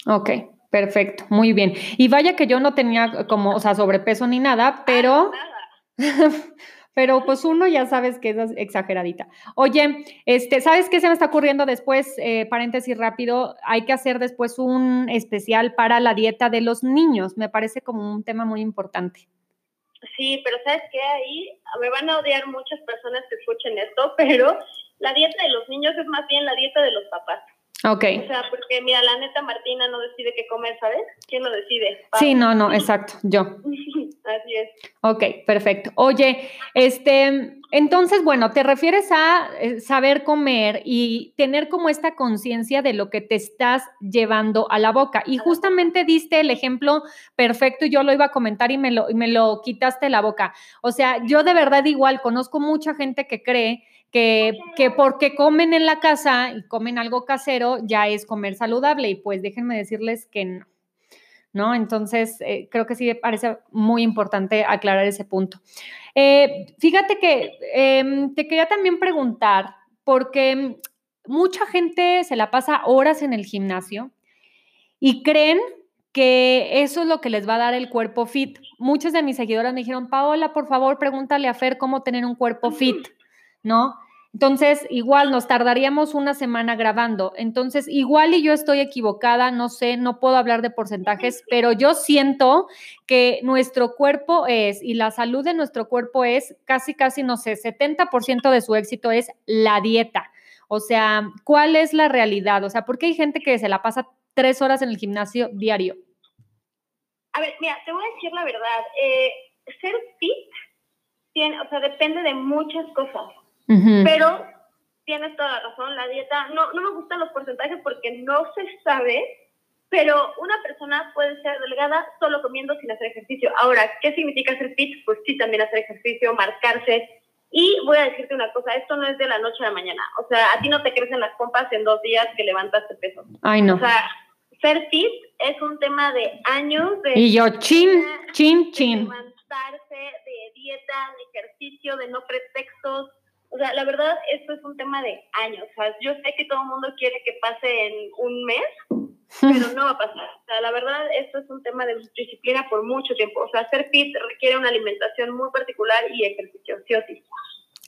Ok, 0.07 0.31
perfecto, 0.71 1.25
muy 1.28 1.52
bien. 1.52 1.75
Y 1.99 2.09
vaya 2.09 2.37
que 2.37 2.47
yo 2.47 2.61
no 2.61 2.75
tenía 2.75 3.26
como, 3.28 3.55
o 3.55 3.61
sea, 3.61 3.75
sobrepeso 3.75 4.26
ni 4.26 4.38
nada, 4.38 4.83
pero... 4.87 5.31
nada. 5.31 5.50
pero 6.97 7.26
pues 7.26 7.45
uno 7.45 7.69
ya 7.69 7.85
sabes 7.85 8.19
que 8.19 8.31
es 8.31 8.52
exageradita. 8.57 9.28
Oye, 9.55 10.02
este, 10.25 10.62
¿sabes 10.62 10.88
qué 10.88 10.99
se 10.99 11.09
me 11.09 11.12
está 11.12 11.26
ocurriendo 11.26 11.66
después? 11.66 12.14
Eh, 12.16 12.47
paréntesis 12.47 12.97
rápido, 12.97 13.55
hay 13.64 13.85
que 13.85 13.93
hacer 13.93 14.19
después 14.19 14.59
un 14.59 15.11
especial 15.11 15.75
para 15.75 16.00
la 16.00 16.14
dieta 16.14 16.49
de 16.49 16.62
los 16.62 16.83
niños. 16.83 17.37
Me 17.37 17.50
parece 17.50 17.83
como 17.83 18.11
un 18.11 18.25
tema 18.25 18.47
muy 18.47 18.62
importante. 18.62 19.28
Sí, 20.16 20.40
pero 20.43 20.57
¿sabes 20.64 20.85
qué? 20.90 21.00
Ahí 21.00 21.61
me 21.83 21.90
van 21.90 22.09
a 22.09 22.19
odiar 22.19 22.47
muchas 22.47 22.81
personas 22.87 23.23
que 23.28 23.37
escuchen 23.37 23.76
esto, 23.76 24.14
pero 24.16 24.59
la 24.99 25.12
dieta 25.15 25.43
de 25.43 25.50
los 25.50 25.69
niños 25.69 25.95
es 25.99 26.07
más 26.07 26.26
bien 26.29 26.45
la 26.45 26.55
dieta 26.55 26.81
de 26.83 26.93
los 26.93 27.05
papás. 27.05 27.41
Ok. 27.85 28.05
O 28.25 28.26
sea, 28.26 28.43
porque 28.50 28.81
mira, 28.83 29.03
la 29.03 29.19
neta 29.19 29.43
Martina 29.43 29.87
no 29.88 30.00
decide 30.00 30.33
qué 30.35 30.47
comer, 30.49 30.76
¿sabes? 30.81 31.03
¿Quién 31.29 31.45
lo 31.45 31.50
decide? 31.50 32.05
Sí, 32.19 32.35
no, 32.35 32.55
no, 32.55 32.73
exacto, 32.73 33.15
yo. 33.23 33.43
Así 34.25 34.55
es. 34.57 34.71
Ok, 35.03 35.23
perfecto. 35.47 35.93
Oye, 35.95 36.50
este, 36.75 37.61
entonces, 37.71 38.25
bueno, 38.25 38.50
te 38.50 38.65
refieres 38.65 39.12
a 39.12 39.50
eh, 39.61 39.81
saber 39.81 40.25
comer 40.25 40.83
y 40.85 41.35
tener 41.37 41.69
como 41.69 41.88
esta 41.88 42.17
conciencia 42.17 42.83
de 42.83 42.93
lo 42.93 43.09
que 43.09 43.21
te 43.21 43.37
estás 43.37 43.85
llevando 44.00 44.69
a 44.71 44.81
la 44.81 44.91
boca. 44.91 45.23
Y 45.26 45.38
justamente 45.38 46.05
diste 46.05 46.41
el 46.41 46.50
ejemplo 46.50 47.03
perfecto 47.37 47.85
y 47.85 47.91
yo 47.91 48.03
lo 48.03 48.12
iba 48.12 48.25
a 48.25 48.33
comentar 48.33 48.73
y 48.73 48.79
me 48.79 48.91
lo, 48.91 49.11
y 49.11 49.15
me 49.15 49.29
lo 49.29 49.61
quitaste 49.62 50.09
la 50.09 50.23
boca. 50.23 50.55
O 50.83 50.91
sea, 50.91 51.23
yo 51.25 51.45
de 51.45 51.55
verdad 51.55 51.85
igual 51.85 52.21
conozco 52.21 52.59
mucha 52.59 52.95
gente 52.95 53.29
que 53.29 53.43
cree 53.45 53.85
que, 54.13 54.59
que, 54.77 54.91
porque 54.91 55.35
comen 55.35 55.75
en 55.75 55.87
la 55.87 56.01
casa 56.01 56.53
y 56.53 56.67
comen 56.67 56.99
algo 56.99 57.25
casero 57.25 57.79
ya 57.83 58.09
es 58.09 58.25
comer 58.25 58.55
saludable 58.55 59.09
y 59.09 59.17
pues 59.17 59.43
déjenme 59.43 59.77
decirles 59.77 60.27
que 60.27 60.45
no. 60.45 60.67
¿No? 61.53 61.75
Entonces, 61.75 62.37
eh, 62.41 62.69
creo 62.71 62.85
que 62.85 62.95
sí 62.95 63.07
me 63.07 63.15
parece 63.15 63.57
muy 63.71 64.03
importante 64.03 64.67
aclarar 64.67 65.07
ese 65.07 65.25
punto. 65.25 65.59
Eh, 66.15 66.67
fíjate 66.79 67.19
que 67.19 67.53
em, 67.73 68.35
te 68.35 68.47
quería 68.47 68.67
también 68.67 68.99
preguntar, 68.99 69.75
porque 70.05 70.77
mucha 71.27 71.67
gente 71.67 72.25
se 72.25 72.37
la 72.37 72.51
pasa 72.51 72.83
horas 72.85 73.23
en 73.23 73.33
el 73.33 73.47
gimnasio 73.47 74.11
y 75.01 75.23
creen 75.23 75.59
que 76.13 76.83
eso 76.83 77.03
es 77.03 77.07
lo 77.07 77.21
que 77.21 77.29
les 77.29 77.47
va 77.47 77.57
a 77.57 77.59
dar 77.59 77.75
el 77.75 77.91
cuerpo 77.91 78.25
fit. 78.25 78.59
Muchas 78.79 79.13
de 79.13 79.23
mis 79.23 79.37
seguidoras 79.37 79.75
me 79.75 79.81
dijeron, 79.81 80.09
Paola, 80.09 80.55
por 80.55 80.67
favor, 80.67 80.99
pregúntale 80.99 81.49
a 81.49 81.55
Fer 81.55 81.77
cómo 81.77 82.03
tener 82.03 82.25
un 82.25 82.35
cuerpo 82.35 82.71
fit. 82.71 83.09
¿No? 83.67 83.97
Entonces, 84.33 84.87
igual 84.91 85.31
nos 85.31 85.49
tardaríamos 85.49 86.15
una 86.15 86.35
semana 86.35 86.77
grabando. 86.77 87.33
Entonces, 87.37 87.89
igual 87.89 88.35
y 88.35 88.43
yo 88.43 88.53
estoy 88.53 88.81
equivocada, 88.81 89.51
no 89.51 89.71
sé, 89.71 89.97
no 89.97 90.21
puedo 90.21 90.37
hablar 90.37 90.61
de 90.61 90.71
porcentajes, 90.71 91.43
pero 91.51 91.73
yo 91.73 91.95
siento 91.95 92.69
que 93.07 93.41
nuestro 93.43 93.95
cuerpo 93.95 94.47
es, 94.47 94.83
y 94.83 94.95
la 94.95 95.11
salud 95.11 95.43
de 95.43 95.55
nuestro 95.55 95.89
cuerpo 95.89 96.25
es 96.25 96.55
casi, 96.65 96.95
casi, 96.95 97.23
no 97.23 97.37
sé, 97.37 97.55
70% 97.55 98.51
de 98.51 98.61
su 98.61 98.75
éxito 98.75 99.11
es 99.11 99.31
la 99.47 99.81
dieta. 99.81 100.31
O 100.69 100.81
sea, 100.81 101.31
¿cuál 101.43 101.75
es 101.75 101.93
la 101.93 102.09
realidad? 102.09 102.63
O 102.63 102.71
sea, 102.71 102.85
¿por 102.85 102.99
qué 102.99 103.07
hay 103.07 103.15
gente 103.15 103.41
que 103.41 103.59
se 103.59 103.71
la 103.71 103.83
pasa 103.83 104.07
tres 104.35 104.61
horas 104.61 104.83
en 104.83 104.91
el 104.91 104.99
gimnasio 104.99 105.49
diario? 105.53 105.97
A 107.33 107.41
ver, 107.41 107.55
mira, 107.61 107.79
te 107.87 107.93
voy 107.93 108.05
a 108.05 108.15
decir 108.15 108.33
la 108.33 108.45
verdad. 108.45 108.81
Eh, 109.03 109.31
ser 109.81 109.95
fit, 110.19 110.53
tiene, 111.33 111.59
o 111.59 111.69
sea, 111.71 111.81
depende 111.81 112.23
de 112.23 112.35
muchas 112.35 112.85
cosas. 112.95 113.46
Pero 113.67 114.47
tienes 115.05 115.37
toda 115.37 115.53
la 115.53 115.61
razón, 115.61 115.97
la 115.97 116.09
dieta, 116.09 116.49
no, 116.49 116.73
no 116.73 116.83
me 116.83 116.91
gustan 116.91 117.21
los 117.21 117.31
porcentajes 117.31 117.79
porque 117.83 118.23
no 118.23 118.45
se 118.55 118.65
sabe, 118.83 119.23
pero 119.89 120.35
una 120.39 120.61
persona 120.63 121.13
puede 121.15 121.41
ser 121.43 121.59
delgada 121.61 122.05
solo 122.21 122.43
comiendo 122.43 122.75
sin 122.81 122.91
hacer 122.91 123.09
ejercicio. 123.13 123.53
Ahora, 123.61 123.91
¿qué 124.03 124.15
significa 124.15 124.59
ser 124.59 124.75
fit? 124.75 125.05
Pues 125.05 125.19
sí, 125.25 125.39
también 125.39 125.63
hacer 125.63 125.79
ejercicio, 125.79 126.35
marcarse. 126.35 127.09
Y 127.53 127.79
voy 127.87 127.97
a 127.97 128.11
decirte 128.11 128.35
una 128.35 128.53
cosa, 128.53 128.73
esto 128.73 128.97
no 128.97 129.07
es 129.07 129.17
de 129.17 129.29
la 129.29 129.39
noche 129.39 129.59
a 129.61 129.69
la 129.69 129.71
mañana. 129.71 130.03
O 130.19 130.27
sea, 130.29 130.53
a 130.53 130.61
ti 130.61 130.69
no 130.69 130.83
te 130.83 130.93
crecen 130.93 131.21
las 131.21 131.35
pompas 131.37 131.73
en 131.73 131.85
dos 131.85 132.03
días 132.03 132.27
que 132.37 132.43
levantaste 132.43 132.97
peso. 132.97 133.25
Ay, 133.43 133.63
no. 133.63 133.77
O 133.77 133.79
sea, 133.79 134.11
ser 134.61 134.89
fit 134.91 135.13
es 135.39 135.63
un 135.63 135.79
tema 135.79 136.13
de 136.13 136.41
años 136.45 137.01
de... 137.03 137.13
Y 137.15 137.33
yo, 137.33 137.49
chin, 137.59 138.05
chin, 138.33 138.73
chin. 138.73 138.99
De 138.99 139.15
levantarse, 139.15 139.95
de 139.95 140.53
dieta, 140.55 141.15
de 141.17 141.39
ejercicio, 141.39 141.97
de 141.97 142.09
no 142.09 142.25
pretextos 142.27 143.11
o 143.50 143.59
sea, 143.59 143.73
la 143.75 143.85
verdad, 143.85 144.17
esto 144.33 144.53
es 144.53 144.65
un 144.65 144.76
tema 144.76 145.03
de 145.03 145.23
años. 145.45 145.65
O 145.71 145.75
sea, 145.75 145.95
yo 146.00 146.12
sé 146.15 146.35
que 146.37 146.45
todo 146.47 146.62
el 146.62 146.69
mundo 146.69 146.88
quiere 146.99 147.21
que 147.25 147.38
pase 147.41 147.87
en 147.87 148.11
un 148.19 148.45
mes, 148.45 149.09
pero 149.41 149.73
no 149.75 149.85
va 149.85 149.91
a 149.91 149.99
pasar. 149.99 150.29
O 150.43 150.45
sea, 150.47 150.61
la 150.61 150.71
verdad, 150.73 151.07
esto 151.19 151.38
es 151.38 151.50
un 151.50 151.62
tema 151.62 151.87
de 151.87 151.97
disciplina 152.17 152.67
por 152.69 152.85
mucho 152.85 153.15
tiempo. 153.15 153.41
O 153.41 153.49
sea, 153.50 153.69
ser 153.71 153.88
fit 153.91 154.15
requiere 154.31 154.59
una 154.59 154.69
alimentación 154.69 155.37
muy 155.37 155.50
particular 155.50 156.05
y 156.12 156.25
ejercicio, 156.25 156.76
sí 156.87 156.95
o 156.95 157.03
sí. 157.07 157.23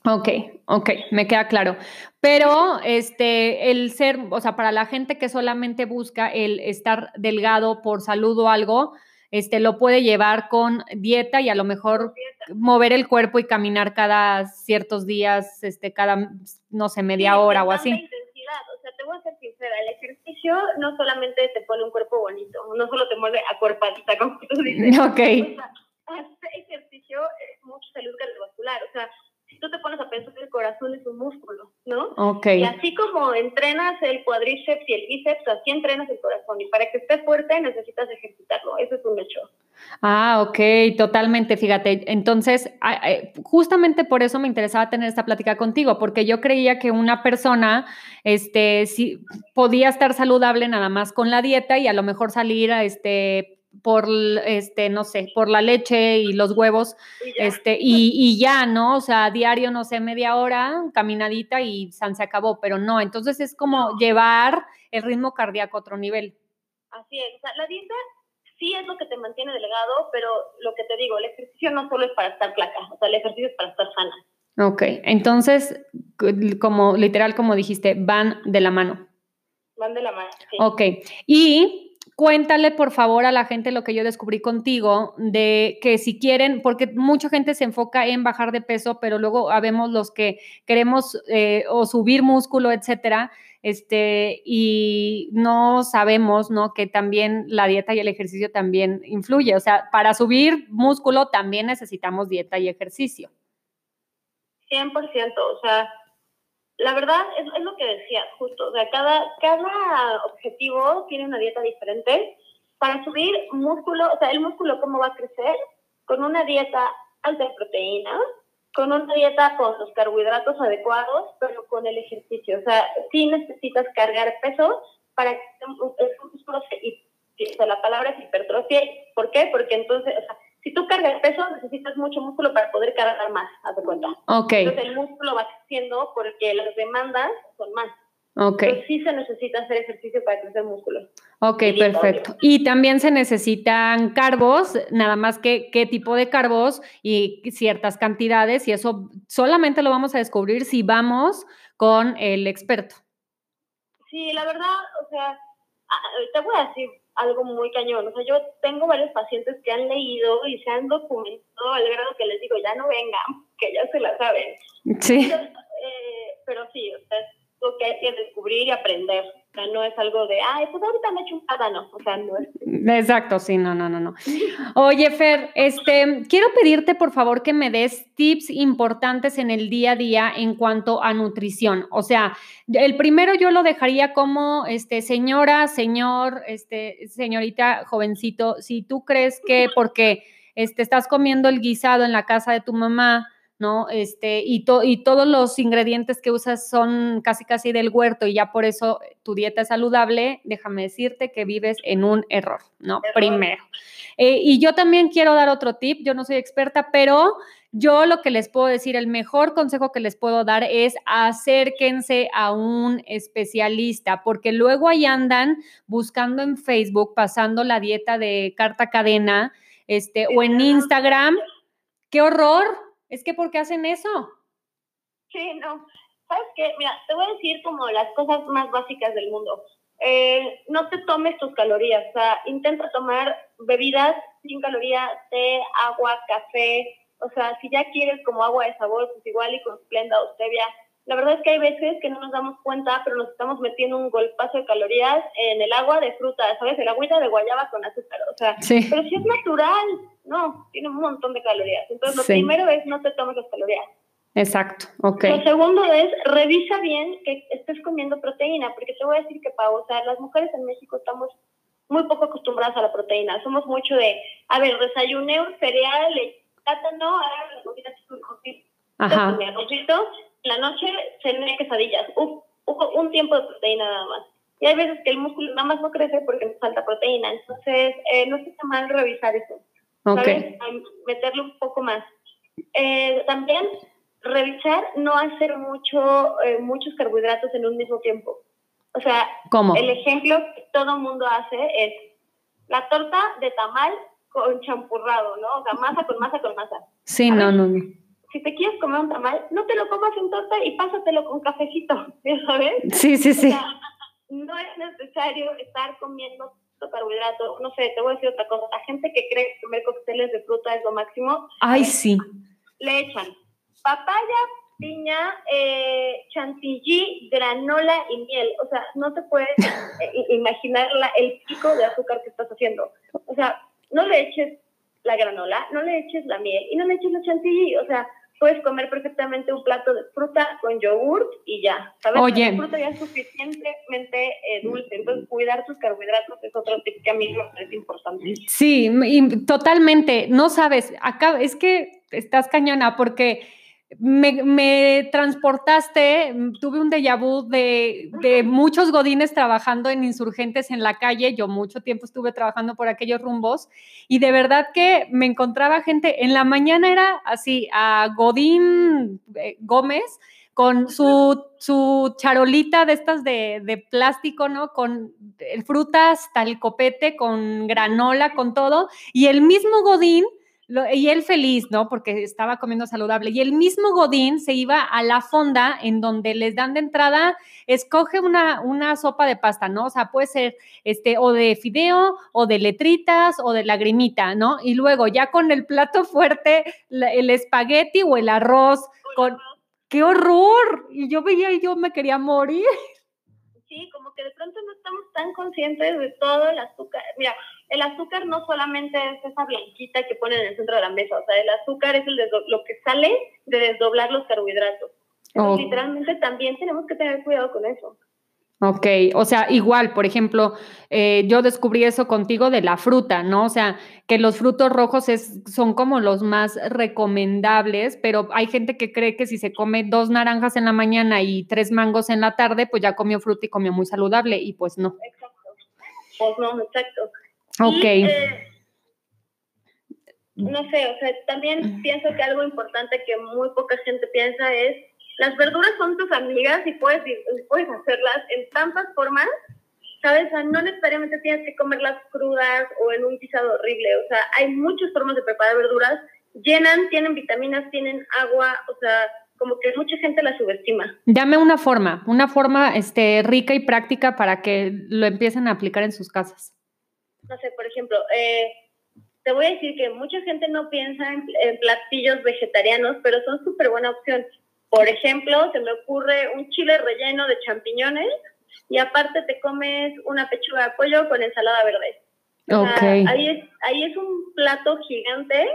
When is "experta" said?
206.37-206.90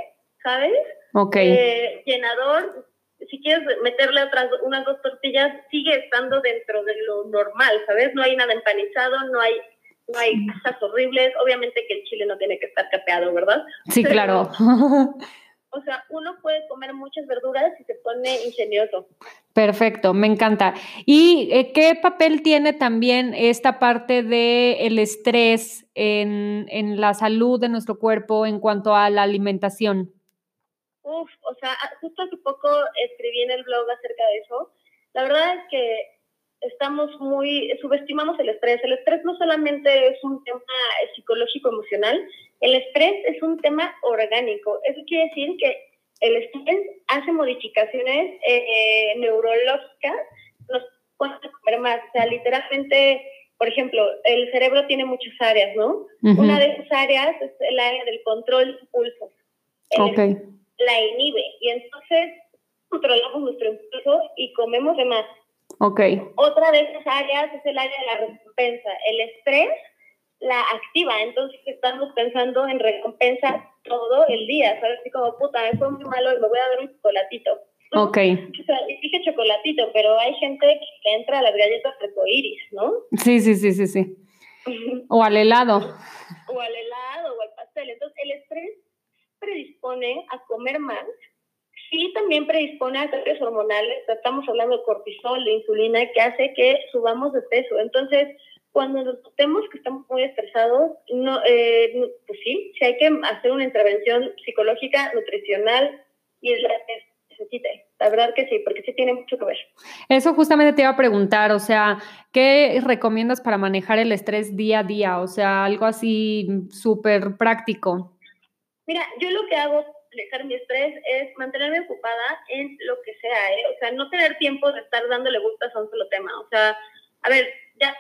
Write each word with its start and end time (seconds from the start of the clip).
¿sabes? 0.44 0.78
Ok. 1.14 1.36
Eh, 1.38 2.04
llenador. 2.06 2.88
Si 3.30 3.42
quieres 3.42 3.66
meterle 3.82 4.22
otras 4.22 4.50
unas 4.64 4.86
dos 4.86 5.02
tortillas, 5.02 5.52
sigue 5.72 5.96
estando 5.96 6.42
dentro 6.42 6.84
de 6.84 6.96
lo 7.08 7.24
normal, 7.26 7.82
¿sabes? 7.88 8.14
No 8.14 8.22
hay 8.22 8.36
nada 8.36 8.54
empanizado, 8.54 9.18
no 9.32 9.40
hay 9.40 9.60
no 10.08 10.20
hay 10.20 10.34
cosas 10.48 10.82
horribles. 10.82 11.34
Obviamente 11.44 11.86
que 11.88 11.96
el 11.96 12.04
chile 12.04 12.26
no 12.26 12.38
tiene 12.38 12.60
que 12.60 12.68
estar 12.68 12.90
capeado, 12.90 13.34
¿verdad? 13.34 13.64
Sí, 13.90 14.04
claro. 14.04 14.50
O 15.76 15.82
sea, 15.82 16.04
uno 16.10 16.36
puede 16.40 16.68
comer 16.68 16.94
muchas 16.94 17.26
verduras 17.26 17.74
y 17.80 17.84
se 17.86 17.96
pone 17.96 18.46
ingenioso. 18.46 19.08
Perfecto, 19.54 20.14
me 20.14 20.28
encanta. 20.28 20.76
¿Y 21.08 21.50
eh, 21.52 21.72
qué 21.74 21.98
papel 22.00 22.44
tiene 22.44 22.74
también 22.74 23.34
esta 23.34 23.80
parte 23.80 24.22
del 24.22 24.78
el 24.80 25.00
estrés 25.00 25.88
en, 25.96 26.68
en 26.70 27.02
la 27.02 27.16
salud 27.16 27.60
de 27.60 27.70
nuestro 27.70 27.98
cuerpo 27.98 28.46
en 28.46 28.60
cuanto 28.60 28.96
a 28.96 29.10
la 29.10 29.24
alimentación? 29.24 30.14
Uf, 31.02 31.32
o 31.42 31.56
sea, 31.56 31.76
justo 32.02 32.22
hace 32.22 32.38
poco 32.38 32.70
escribí 33.10 33.42
en 33.42 33.52
el 33.52 33.64
blog 33.64 33.90
acerca 33.90 34.28
de 34.28 34.38
eso. 34.38 34.72
La 35.14 35.24
verdad 35.24 35.56
es 35.56 35.62
que 35.72 36.14
estamos 36.66 37.10
muy, 37.20 37.72
subestimamos 37.82 38.40
el 38.40 38.50
estrés. 38.50 38.84
El 38.84 38.94
estrés 38.94 39.24
no 39.24 39.36
solamente 39.38 40.08
es 40.08 40.24
un 40.24 40.44
tema 40.44 40.62
psicológico 41.16 41.70
emocional, 41.70 42.28
el 42.62 42.76
estrés 42.76 43.26
es 43.26 43.42
un 43.42 43.60
tema 43.60 43.94
orgánico. 44.04 44.80
Eso 44.84 45.02
quiere 45.08 45.26
decir 45.26 45.58
que 45.58 45.94
el 46.22 46.38
estrés 46.38 46.80
hace 47.08 47.32
modificaciones 47.32 48.40
eh, 48.48 49.14
neurológicas, 49.18 50.16
nos 50.70 50.84
puede 51.18 51.34
comer 51.60 51.80
más. 51.80 52.00
O 52.00 52.12
sea, 52.14 52.26
literalmente, 52.26 53.22
por 53.58 53.68
ejemplo, 53.68 54.06
el 54.24 54.50
cerebro 54.52 54.88
tiene 54.88 55.06
muchas 55.06 55.34
áreas, 55.40 55.76
¿no? 55.76 56.06
Una 56.22 56.60
de 56.60 56.68
esas 56.68 56.92
áreas 56.92 57.36
es 57.42 57.52
el 57.60 57.80
área 57.80 58.06
del 58.06 58.22
control 58.24 58.74
de 58.74 58.80
impulsos. 58.80 59.32
Okay. 60.00 60.38
La 60.78 61.02
inhibe. 61.02 61.44
Y 61.60 61.70
entonces 61.70 62.32
controlamos 62.88 63.42
nuestro 63.42 63.70
impulso 63.70 64.32
y 64.38 64.54
comemos 64.54 64.96
de 64.98 65.06
más. 65.06 65.26
Ok. 65.84 66.00
Otra 66.36 66.72
de 66.72 66.80
esas 66.80 67.06
áreas 67.06 67.54
es 67.54 67.66
el 67.66 67.78
área 67.78 68.00
de 68.00 68.06
la 68.06 68.28
recompensa. 68.28 68.90
El 69.06 69.20
estrés 69.20 69.70
la 70.40 70.62
activa, 70.62 71.22
entonces 71.22 71.60
estamos 71.66 72.10
pensando 72.16 72.66
en 72.68 72.80
recompensa 72.80 73.70
todo 73.84 74.26
el 74.28 74.48
día, 74.48 74.80
¿sabes? 74.80 75.00
Así 75.02 75.12
como, 75.12 75.38
puta, 75.38 75.62
me 75.62 75.78
fue 75.78 75.92
muy 75.92 76.06
malo 76.06 76.32
y 76.32 76.40
me 76.40 76.48
voy 76.48 76.58
a 76.58 76.70
dar 76.70 76.80
un 76.82 76.96
chocolatito. 76.96 77.52
Ok. 77.96 78.18
O 78.18 78.64
sea, 78.66 78.78
dije 78.88 79.22
chocolatito, 79.26 79.92
pero 79.94 80.18
hay 80.20 80.34
gente 80.36 80.80
que 81.04 81.14
entra 81.16 81.40
a 81.40 81.44
las 81.44 81.54
galletas 81.54 81.94
arcoíris, 82.02 82.62
¿no? 82.72 82.94
Sí, 83.18 83.42
sí, 83.42 83.56
sí, 83.56 83.74
sí, 83.74 83.88
sí. 83.88 84.16
o 85.10 85.22
al 85.22 85.36
helado. 85.36 85.80
O 86.48 86.60
al 86.62 86.76
helado, 86.76 87.38
o 87.38 87.42
al 87.42 87.54
pastel. 87.58 87.90
Entonces, 87.90 88.18
el 88.24 88.32
estrés 88.32 88.70
predispone 89.40 90.26
a 90.32 90.42
comer 90.46 90.80
más 90.80 91.06
sí 91.94 92.12
también 92.14 92.48
predispone 92.48 92.98
a 93.00 93.10
cambios 93.10 93.40
hormonales, 93.40 94.04
estamos 94.08 94.50
hablando 94.50 94.78
de 94.78 94.84
cortisol, 94.84 95.46
de 95.46 95.52
insulina, 95.52 96.00
que 96.12 96.22
hace 96.22 96.54
que 96.56 96.80
subamos 96.92 97.34
de 97.34 97.42
peso. 97.44 97.80
Entonces, 97.80 98.36
cuando 98.72 99.04
nos 99.04 99.22
notemos 99.22 99.64
que 99.72 99.78
estamos 99.78 100.10
muy 100.10 100.24
estresados, 100.24 100.92
no, 101.14 101.40
eh, 101.46 102.12
pues 102.26 102.40
sí, 102.44 102.74
sí 102.78 102.86
hay 102.86 102.98
que 102.98 103.12
hacer 103.24 103.52
una 103.52 103.64
intervención 103.64 104.32
psicológica, 104.44 105.14
nutricional 105.14 106.04
y 106.42 106.54
es 106.54 106.62
la 106.64 106.70
que 106.70 107.06
necesite. 107.30 107.86
La 108.00 108.10
verdad 108.10 108.34
que 108.34 108.48
sí, 108.48 108.60
porque 108.66 108.82
sí 108.82 108.94
tiene 108.96 109.14
mucho 109.14 109.38
que 109.38 109.46
ver. 109.46 109.58
Eso 110.10 110.34
justamente 110.34 110.74
te 110.74 110.82
iba 110.82 110.90
a 110.90 110.98
preguntar, 110.98 111.52
o 111.52 111.60
sea, 111.60 112.00
¿qué 112.32 112.82
recomiendas 112.84 113.40
para 113.40 113.60
manejar 113.60 114.00
el 114.00 114.12
estrés 114.12 114.58
día 114.58 114.80
a 114.80 114.84
día? 114.84 115.20
O 115.20 115.28
sea, 115.28 115.64
algo 115.64 115.86
así 115.86 116.48
súper 116.72 117.38
práctico. 117.38 118.18
Mira, 118.88 119.04
yo 119.20 119.30
lo 119.30 119.46
que 119.48 119.56
hago 119.56 119.86
dejar 120.16 120.46
mi 120.46 120.56
estrés 120.56 121.02
es 121.06 121.38
mantenerme 121.38 121.82
ocupada 121.82 122.40
en 122.50 122.78
lo 122.86 123.02
que 123.02 123.14
sea, 123.20 123.52
¿eh? 123.54 123.64
O 123.76 123.80
sea, 123.80 123.92
no 123.92 124.10
tener 124.10 124.38
tiempo 124.38 124.72
de 124.72 124.82
estar 124.82 125.08
dándole 125.08 125.40
gustas 125.40 125.76
a 125.76 125.80
un 125.80 125.90
solo 125.90 126.08
tema. 126.10 126.32
O 126.40 126.48
sea, 126.50 126.78
a 127.22 127.30
ver, 127.30 127.48
ya 127.80 127.96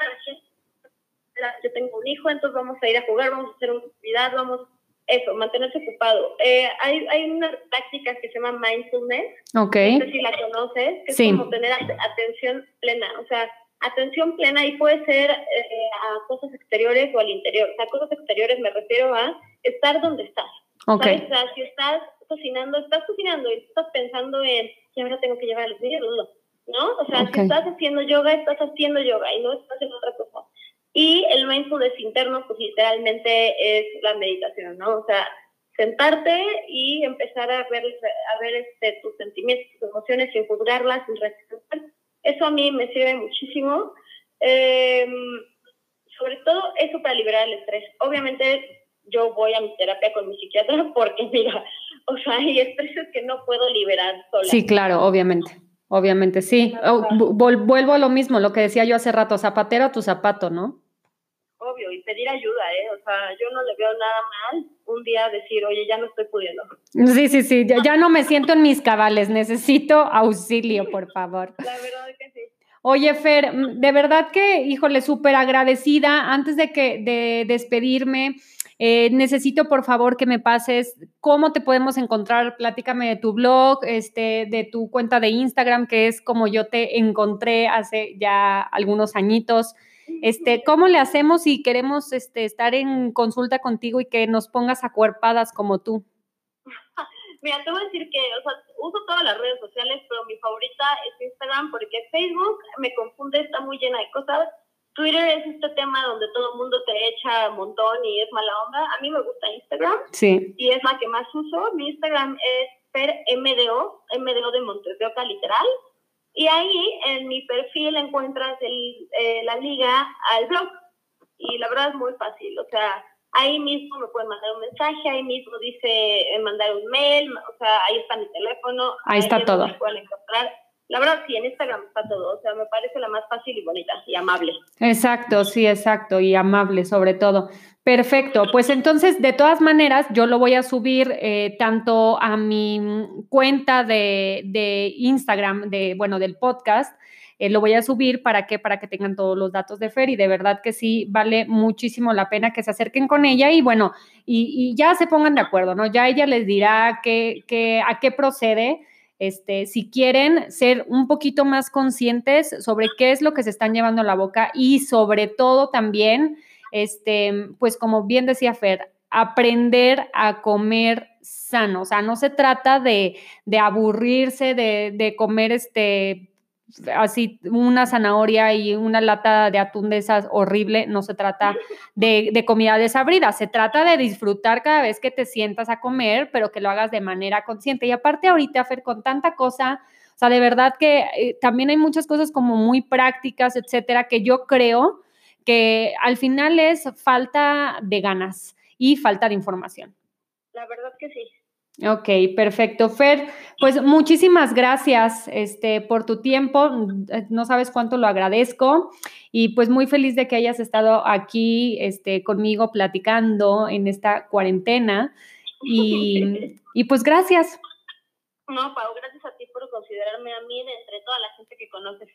yo 1.63 1.71
tengo 1.73 1.97
un 1.97 2.07
hijo, 2.07 2.29
entonces 2.29 2.55
vamos 2.55 2.77
a 2.81 2.87
ir 2.87 2.97
a 2.97 3.05
jugar, 3.05 3.31
vamos 3.31 3.51
a 3.51 3.55
hacer 3.55 3.71
una 3.71 3.85
actividad, 3.85 4.33
vamos, 4.33 4.61
eso, 5.07 5.33
mantenerse 5.33 5.79
ocupado. 5.79 6.35
Eh, 6.39 6.69
hay, 6.81 7.05
hay 7.07 7.29
una 7.29 7.51
práctica 7.69 8.15
que 8.21 8.29
se 8.29 8.39
llama 8.39 8.59
mindfulness, 8.59 9.33
ok 9.55 9.75
no 9.75 10.05
sé 10.05 10.11
si 10.11 10.21
la 10.21 10.31
conoces, 10.31 11.03
que 11.05 11.11
es 11.11 11.17
como 11.17 11.49
tener 11.49 11.71
atención 11.71 12.65
plena, 12.79 13.07
o 13.19 13.25
sea, 13.27 13.49
atención 13.83 14.35
plena 14.37 14.65
y 14.65 14.77
puede 14.77 15.03
ser 15.05 15.31
eh, 15.31 15.89
a 16.01 16.27
cosas 16.27 16.53
exteriores 16.53 17.13
o 17.13 17.19
al 17.19 17.29
interior. 17.29 17.69
O 17.69 17.75
sea, 17.75 17.85
cosas 17.87 18.11
exteriores 18.11 18.59
me 18.59 18.69
refiero 18.69 19.13
a 19.13 19.39
estar 19.63 20.01
donde 20.01 20.23
estás. 20.23 20.49
Okay. 20.87 21.23
O 21.23 21.27
sea, 21.27 21.53
si 21.55 21.61
estás 21.61 22.01
cocinando, 22.27 22.77
estás 22.77 23.03
cocinando 23.05 23.49
y 23.49 23.55
estás 23.55 23.87
pensando 23.93 24.43
en, 24.43 24.69
que 24.93 25.01
ahora 25.01 25.19
tengo 25.19 25.37
que 25.37 25.45
llevar 25.45 25.65
a 25.65 25.69
los 25.69 25.81
niños, 25.81 26.01
¿no? 26.67 26.95
O 26.97 27.05
sea, 27.05 27.29
si 27.31 27.41
estás 27.41 27.63
haciendo 27.65 28.01
yoga, 28.01 28.33
estás 28.33 28.57
haciendo 28.57 29.01
yoga 29.01 29.33
y 29.33 29.41
no 29.41 29.53
estás 29.53 29.75
haciendo 29.75 29.97
otra 29.97 30.13
cosa. 30.17 30.47
Y 30.93 31.25
el 31.31 31.47
mindfulness 31.47 31.99
interno, 31.99 32.45
pues 32.47 32.59
literalmente 32.59 33.79
es 33.79 33.85
la 34.03 34.15
meditación, 34.15 34.77
¿no? 34.77 34.99
O 34.99 35.05
sea, 35.05 35.27
sentarte 35.75 36.65
y 36.67 37.03
empezar 37.03 37.49
a 37.49 37.67
ver, 37.69 37.83
a 37.83 38.39
ver 38.41 38.55
este, 38.55 38.99
tus 39.01 39.15
sentimientos, 39.17 39.65
tus 39.79 39.89
emociones 39.89 40.31
sin 40.33 40.45
juzgarlas, 40.47 41.05
sin 41.05 41.15
respetar. 41.15 41.81
Eso 42.21 42.45
a 42.45 42.51
mí 42.51 42.71
me 42.71 42.87
sirve 42.93 43.15
muchísimo. 43.15 43.93
Eh, 44.39 45.07
sobre 46.17 46.37
todo 46.37 46.73
eso 46.77 47.01
para 47.01 47.15
liberar 47.15 47.47
el 47.47 47.59
estrés. 47.59 47.83
Obviamente 47.99 48.82
yo 49.05 49.33
voy 49.33 49.53
a 49.53 49.61
mi 49.61 49.75
terapia 49.77 50.13
con 50.13 50.27
mi 50.29 50.37
psiquiatra 50.37 50.91
porque, 50.95 51.29
mira, 51.31 51.63
o 52.07 52.17
sea, 52.17 52.37
hay 52.37 52.59
estreses 52.59 53.07
que 53.13 53.21
no 53.23 53.43
puedo 53.45 53.69
liberar 53.71 54.15
sola. 54.31 54.43
Sí, 54.45 54.65
claro, 54.65 55.03
obviamente. 55.03 55.61
Obviamente, 55.95 56.41
sí. 56.41 56.73
Oh, 56.83 57.07
vuelvo 57.11 57.93
a 57.93 57.99
lo 57.99 58.09
mismo, 58.09 58.39
lo 58.39 58.51
que 58.51 58.61
decía 58.61 58.83
yo 58.83 58.95
hace 58.95 59.11
rato, 59.11 59.37
zapatero 59.37 59.85
a 59.85 59.91
tu 59.91 60.01
zapato, 60.01 60.49
¿no? 60.49 60.81
Obvio, 61.59 61.91
y 61.91 62.01
pedir 62.01 62.27
ayuda, 62.27 62.73
¿eh? 62.73 62.89
O 62.99 63.03
sea, 63.03 63.29
yo 63.39 63.49
no 63.53 63.61
le 63.61 63.75
veo 63.77 63.89
nada 63.93 64.21
mal 64.31 64.65
un 64.85 65.03
día 65.03 65.29
decir, 65.29 65.63
oye, 65.63 65.85
ya 65.87 65.97
no 65.97 66.07
estoy 66.07 66.25
pudiendo. 66.31 66.63
Sí, 66.89 67.29
sí, 67.29 67.43
sí, 67.43 67.67
ya, 67.67 67.95
no 67.95 68.09
me 68.09 68.23
siento 68.23 68.53
en 68.53 68.63
mis 68.63 68.81
cabales, 68.81 69.29
necesito 69.29 69.99
auxilio, 69.99 70.89
por 70.89 71.11
favor. 71.11 71.53
La 71.63 71.73
verdad 71.73 72.09
es 72.09 72.17
que 72.17 72.31
sí. 72.31 72.41
Oye, 72.81 73.13
Fer, 73.13 73.53
de 73.53 73.91
verdad 73.91 74.29
que, 74.31 74.61
híjole, 74.61 75.01
súper 75.01 75.35
agradecida. 75.35 76.33
Antes 76.33 76.57
de 76.57 76.73
que 76.73 76.97
de 76.97 77.45
despedirme, 77.47 78.35
eh, 78.79 79.09
necesito 79.11 79.65
por 79.65 79.83
favor 79.83 80.17
que 80.17 80.25
me 80.25 80.39
pases 80.39 80.97
cómo 81.19 81.51
te 81.51 81.61
podemos 81.61 81.97
encontrar. 81.97 82.57
Platícame 82.57 83.07
de 83.07 83.15
tu 83.15 83.33
blog, 83.33 83.79
este, 83.83 84.47
de 84.49 84.67
tu 84.71 84.89
cuenta 84.89 85.19
de 85.19 85.29
Instagram, 85.29 85.87
que 85.87 86.07
es 86.07 86.21
como 86.21 86.47
yo 86.47 86.67
te 86.67 86.97
encontré 86.97 87.67
hace 87.67 88.15
ya 88.19 88.61
algunos 88.61 89.15
añitos. 89.15 89.73
Este, 90.21 90.63
¿cómo 90.65 90.87
le 90.87 90.99
hacemos 90.99 91.43
si 91.43 91.63
queremos 91.63 92.11
este, 92.13 92.45
estar 92.45 92.75
en 92.75 93.11
consulta 93.13 93.59
contigo 93.59 94.01
y 94.01 94.05
que 94.05 94.27
nos 94.27 94.47
pongas 94.47 94.83
acuerpadas 94.83 95.53
como 95.53 95.79
tú? 95.79 96.03
Mira, 97.41 97.63
te 97.63 97.71
voy 97.71 97.81
a 97.81 97.85
decir 97.85 98.09
que, 98.09 98.19
o 98.19 98.41
sea, 98.41 98.51
uso 98.79 98.97
todas 99.05 99.23
las 99.23 99.37
redes 99.37 99.59
sociales, 99.59 100.01
pero 100.09 100.25
mi 100.25 100.37
favorita 100.37 100.83
es 101.07 101.27
Instagram 101.27 101.71
porque 101.71 102.07
Facebook 102.11 102.59
me 102.79 102.93
confunde, 102.95 103.41
está 103.41 103.61
muy 103.61 103.77
llena 103.77 103.99
de 103.99 104.11
cosas 104.11 104.49
Twitter 104.95 105.39
es 105.39 105.45
este 105.47 105.69
tema 105.69 106.05
donde 106.05 106.27
todo 106.33 106.51
el 106.53 106.57
mundo 106.57 106.77
te 106.85 107.07
echa 107.09 107.49
un 107.49 107.57
montón 107.57 108.05
y 108.05 108.21
es 108.21 108.31
mala 108.31 108.51
onda. 108.65 108.85
A 108.97 109.01
mí 109.01 109.09
me 109.09 109.21
gusta 109.21 109.51
Instagram. 109.51 109.99
Sí. 110.11 110.53
Y 110.57 110.69
es 110.69 110.83
la 110.83 110.97
que 110.99 111.07
más 111.07 111.27
uso. 111.33 111.73
Mi 111.73 111.89
Instagram 111.89 112.37
es 112.37 112.69
permdo, 112.91 114.03
MDO 114.17 114.51
de 114.51 114.61
Montes 114.61 114.99
de 114.99 115.05
Oca, 115.05 115.23
literal. 115.25 115.65
Y 116.33 116.47
ahí 116.47 116.99
en 117.07 117.27
mi 117.27 117.41
perfil 117.43 117.95
encuentras 117.95 118.57
el, 118.61 119.07
eh, 119.19 119.43
la 119.43 119.55
liga 119.57 120.07
al 120.31 120.47
blog. 120.47 120.69
Y 121.37 121.57
la 121.57 121.69
verdad 121.69 121.89
es 121.89 121.95
muy 121.95 122.13
fácil. 122.13 122.57
O 122.59 122.65
sea, 122.69 123.03
ahí 123.33 123.59
mismo 123.59 123.99
me 123.99 124.07
pueden 124.07 124.29
mandar 124.29 124.51
un 124.53 124.61
mensaje, 124.61 125.09
ahí 125.09 125.23
mismo 125.23 125.57
dice 125.59 126.21
eh, 126.21 126.39
mandar 126.39 126.75
un 126.75 126.85
mail, 126.85 127.31
o 127.35 127.57
sea, 127.57 127.81
ahí 127.87 127.97
está 127.97 128.17
mi 128.17 128.31
teléfono. 128.31 128.95
Ahí, 129.05 129.19
está 129.19 129.43
todo. 129.43 129.67
Me 129.67 129.73
pueden 129.75 129.97
encontrar. 129.97 130.53
La 130.89 130.99
verdad, 130.99 131.23
sí, 131.25 131.35
en 131.35 131.45
Instagram 131.45 131.81
está 131.87 132.07
todo. 132.07 132.37
O 132.37 132.41
sea, 132.41 132.53
me 132.55 132.65
parece 132.65 132.99
la 132.99 133.07
más 133.07 133.23
fácil 133.29 133.57
y 133.57 133.63
bonita 133.63 133.93
y 134.05 134.15
amable. 134.15 134.51
Exacto, 134.79 135.43
sí, 135.45 135.65
exacto. 135.65 136.19
Y 136.19 136.35
amable 136.35 136.85
sobre 136.85 137.13
todo. 137.13 137.49
Perfecto. 137.83 138.45
Pues 138.51 138.69
entonces, 138.69 139.21
de 139.21 139.33
todas 139.33 139.59
maneras, 139.59 140.05
yo 140.11 140.25
lo 140.25 140.39
voy 140.39 140.53
a 140.53 140.63
subir 140.63 141.13
eh, 141.19 141.55
tanto 141.59 142.21
a 142.21 142.37
mi 142.37 142.81
cuenta 143.29 143.83
de, 143.83 144.93
Instagram, 144.97 145.69
de, 145.69 145.93
bueno, 145.97 146.19
del 146.19 146.35
podcast. 146.37 146.97
Eh, 147.39 147.49
lo 147.49 147.59
voy 147.59 147.73
a 147.73 147.81
subir 147.81 148.21
para 148.21 148.45
que, 148.45 148.59
para 148.59 148.79
que 148.79 148.87
tengan 148.87 149.15
todos 149.15 149.37
los 149.37 149.51
datos 149.51 149.79
de 149.79 149.89
Fer 149.89 150.09
y 150.09 150.15
de 150.15 150.27
verdad 150.27 150.61
que 150.63 150.71
sí 150.71 151.07
vale 151.09 151.45
muchísimo 151.45 152.13
la 152.13 152.29
pena 152.29 152.53
que 152.53 152.63
se 152.63 152.71
acerquen 152.71 153.07
con 153.07 153.25
ella 153.25 153.51
y 153.51 153.61
bueno, 153.61 153.91
y, 154.25 154.75
ya 154.77 154.95
se 154.95 155.07
pongan 155.07 155.35
de 155.35 155.41
acuerdo, 155.41 155.75
¿no? 155.75 155.85
Ya 155.87 156.07
ella 156.07 156.25
les 156.25 156.45
dirá 156.45 156.99
qué, 157.03 157.43
qué, 157.47 157.81
a 157.85 157.99
qué 157.99 158.11
procede 158.11 158.85
este, 159.27 159.65
si 159.67 159.89
quieren 159.89 160.51
ser 160.51 160.85
un 160.87 161.07
poquito 161.07 161.45
más 161.45 161.69
conscientes 161.69 162.55
sobre 162.59 162.87
qué 162.97 163.11
es 163.11 163.21
lo 163.21 163.33
que 163.33 163.43
se 163.43 163.49
están 163.49 163.73
llevando 163.73 164.01
a 164.01 164.05
la 164.05 164.15
boca 164.15 164.51
y 164.53 164.79
sobre 164.79 165.27
todo 165.27 165.69
también, 165.69 166.37
este, 166.71 167.47
pues 167.57 167.77
como 167.77 168.03
bien 168.03 168.25
decía 168.25 168.53
Fer, 168.53 168.91
aprender 169.09 170.09
a 170.13 170.41
comer 170.41 171.07
sano. 171.21 171.83
O 171.83 171.85
sea, 171.85 172.01
no 172.01 172.15
se 172.17 172.29
trata 172.29 172.79
de, 172.79 173.15
de 173.45 173.59
aburrirse, 173.59 174.55
de, 174.55 174.91
de 174.93 175.15
comer 175.15 175.53
este 175.53 176.32
así 176.95 177.39
una 177.43 177.85
zanahoria 177.85 178.53
y 178.53 178.75
una 178.75 179.01
lata 179.01 179.51
de 179.51 179.59
atún 179.59 179.89
de 179.89 179.97
esas 179.97 180.27
horrible, 180.31 180.87
no 180.87 181.01
se 181.01 181.13
trata 181.13 181.55
de, 181.95 182.43
comida 182.45 182.77
desabrida, 182.77 183.31
se 183.31 183.47
trata 183.47 183.83
de 183.83 183.97
disfrutar 183.97 184.63
cada 184.63 184.81
vez 184.81 184.99
que 184.99 185.11
te 185.11 185.25
sientas 185.25 185.69
a 185.69 185.79
comer, 185.79 186.29
pero 186.31 186.51
que 186.51 186.61
lo 186.61 186.69
hagas 186.69 186.91
de 186.91 187.01
manera 187.01 187.43
consciente. 187.45 187.85
Y 187.85 187.91
aparte 187.91 188.27
ahorita, 188.27 188.65
Fer, 188.65 188.83
con 188.83 189.03
tanta 189.03 189.35
cosa, 189.35 189.81
o 190.15 190.17
sea, 190.17 190.29
de 190.29 190.39
verdad 190.39 190.75
que 190.79 191.05
eh, 191.17 191.37
también 191.39 191.69
hay 191.69 191.77
muchas 191.77 192.07
cosas 192.07 192.31
como 192.31 192.55
muy 192.55 192.81
prácticas, 192.81 193.55
etcétera, 193.55 194.07
que 194.07 194.23
yo 194.23 194.45
creo 194.45 195.01
que 195.45 195.93
al 196.01 196.17
final 196.17 196.59
es 196.59 196.89
falta 196.95 197.77
de 197.81 198.01
ganas 198.01 198.55
y 198.77 198.95
falta 198.95 199.27
de 199.27 199.35
información. 199.35 199.95
La 200.53 200.67
verdad 200.67 200.93
que 200.99 201.09
sí. 201.09 201.42
Ok, 201.81 202.07
perfecto. 202.35 202.87
Fer, 202.87 203.29
pues 203.59 203.81
muchísimas 203.81 204.53
gracias 204.53 205.27
este, 205.31 205.81
por 205.81 206.05
tu 206.05 206.21
tiempo. 206.21 206.69
No 207.29 207.45
sabes 207.45 207.71
cuánto 207.71 207.97
lo 207.97 208.05
agradezco. 208.05 208.91
Y 209.31 209.49
pues 209.49 209.69
muy 209.69 209.87
feliz 209.87 210.15
de 210.15 210.27
que 210.27 210.35
hayas 210.35 210.59
estado 210.59 211.05
aquí 211.07 211.77
este, 211.79 212.23
conmigo 212.23 212.71
platicando 212.71 213.67
en 213.67 213.87
esta 213.87 214.27
cuarentena. 214.27 215.13
Y, 215.65 216.59
y 216.73 216.83
pues 216.83 217.03
gracias. 217.03 217.57
No, 218.49 218.75
Pau, 218.75 218.93
gracias 218.93 219.23
a 219.25 219.37
ti 219.37 219.45
por 219.53 219.69
considerarme 219.69 220.33
a 220.33 220.41
mí 220.41 220.65
de 220.65 220.73
entre 220.73 220.99
toda 221.05 221.17
la 221.19 221.27
gente 221.37 221.55
que 221.57 221.69
conoces. 221.69 222.09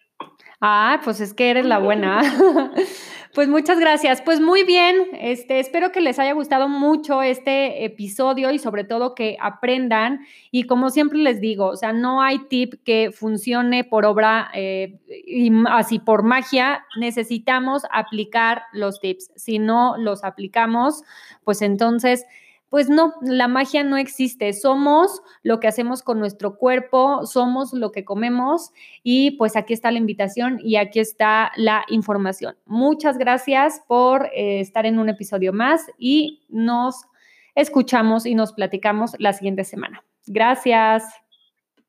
Ah, 0.61 1.01
pues 1.03 1.21
es 1.21 1.33
que 1.33 1.51
eres 1.51 1.65
la 1.65 1.79
buena. 1.79 2.21
pues 3.35 3.49
muchas 3.49 3.81
gracias. 3.81 4.21
Pues 4.21 4.39
muy 4.39 4.63
bien, 4.63 5.09
este, 5.15 5.59
espero 5.59 5.91
que 5.91 6.03
les 6.03 6.19
haya 6.19 6.33
gustado 6.33 6.69
mucho 6.69 7.23
este 7.23 7.85
episodio 7.85 8.51
y 8.51 8.59
sobre 8.59 8.85
todo 8.85 9.15
que 9.15 9.39
aprendan. 9.41 10.21
Y 10.51 10.65
como 10.65 10.91
siempre 10.91 11.19
les 11.19 11.41
digo, 11.41 11.69
o 11.69 11.77
sea, 11.77 11.95
no 11.95 12.21
hay 12.21 12.41
tip 12.41 12.75
que 12.85 13.11
funcione 13.11 13.85
por 13.85 14.05
obra 14.05 14.51
eh, 14.53 14.99
y 15.09 15.51
así 15.71 15.99
por 15.99 16.25
magia. 16.25 16.85
Necesitamos 16.99 17.85
aplicar 17.91 18.65
los 18.73 19.01
tips. 19.01 19.31
Si 19.35 19.59
no 19.59 19.97
los 19.97 20.25
aplicamos, 20.25 21.05
pues 21.45 21.63
entonces 21.63 22.27
pues 22.71 22.89
no, 22.89 23.15
la 23.23 23.49
magia 23.49 23.83
no 23.85 23.97
existe. 23.97 24.53
Somos 24.53 25.23
lo 25.43 25.61
que 25.61 25.69
hacemos 25.69 26.03
con 26.03 26.19
nuestro 26.19 26.57
cuerpo, 26.57 27.27
somos 27.27 27.73
lo 27.73 27.93
que 27.93 28.05
comemos 28.05 28.73
y 29.03 29.33
pues 29.33 29.57
aquí 29.57 29.73
está 29.73 29.91
la 29.91 29.99
invitación 29.99 30.59
y 30.63 30.77
aquí 30.77 31.01
está 31.01 31.53
la 31.57 31.85
información. 31.89 32.57
Muchas 32.67 33.19
gracias 33.19 33.83
por 33.87 34.27
eh, 34.35 34.61
estar 34.61 34.87
en 34.87 34.99
un 34.99 35.09
episodio 35.09 35.53
más 35.53 35.87
y 35.99 36.43
nos 36.49 37.07
escuchamos 37.55 38.27
y 38.27 38.35
nos 38.35 38.53
platicamos 38.53 39.17
la 39.19 39.33
siguiente 39.33 39.65
semana. 39.65 40.05
Gracias. 40.27 41.28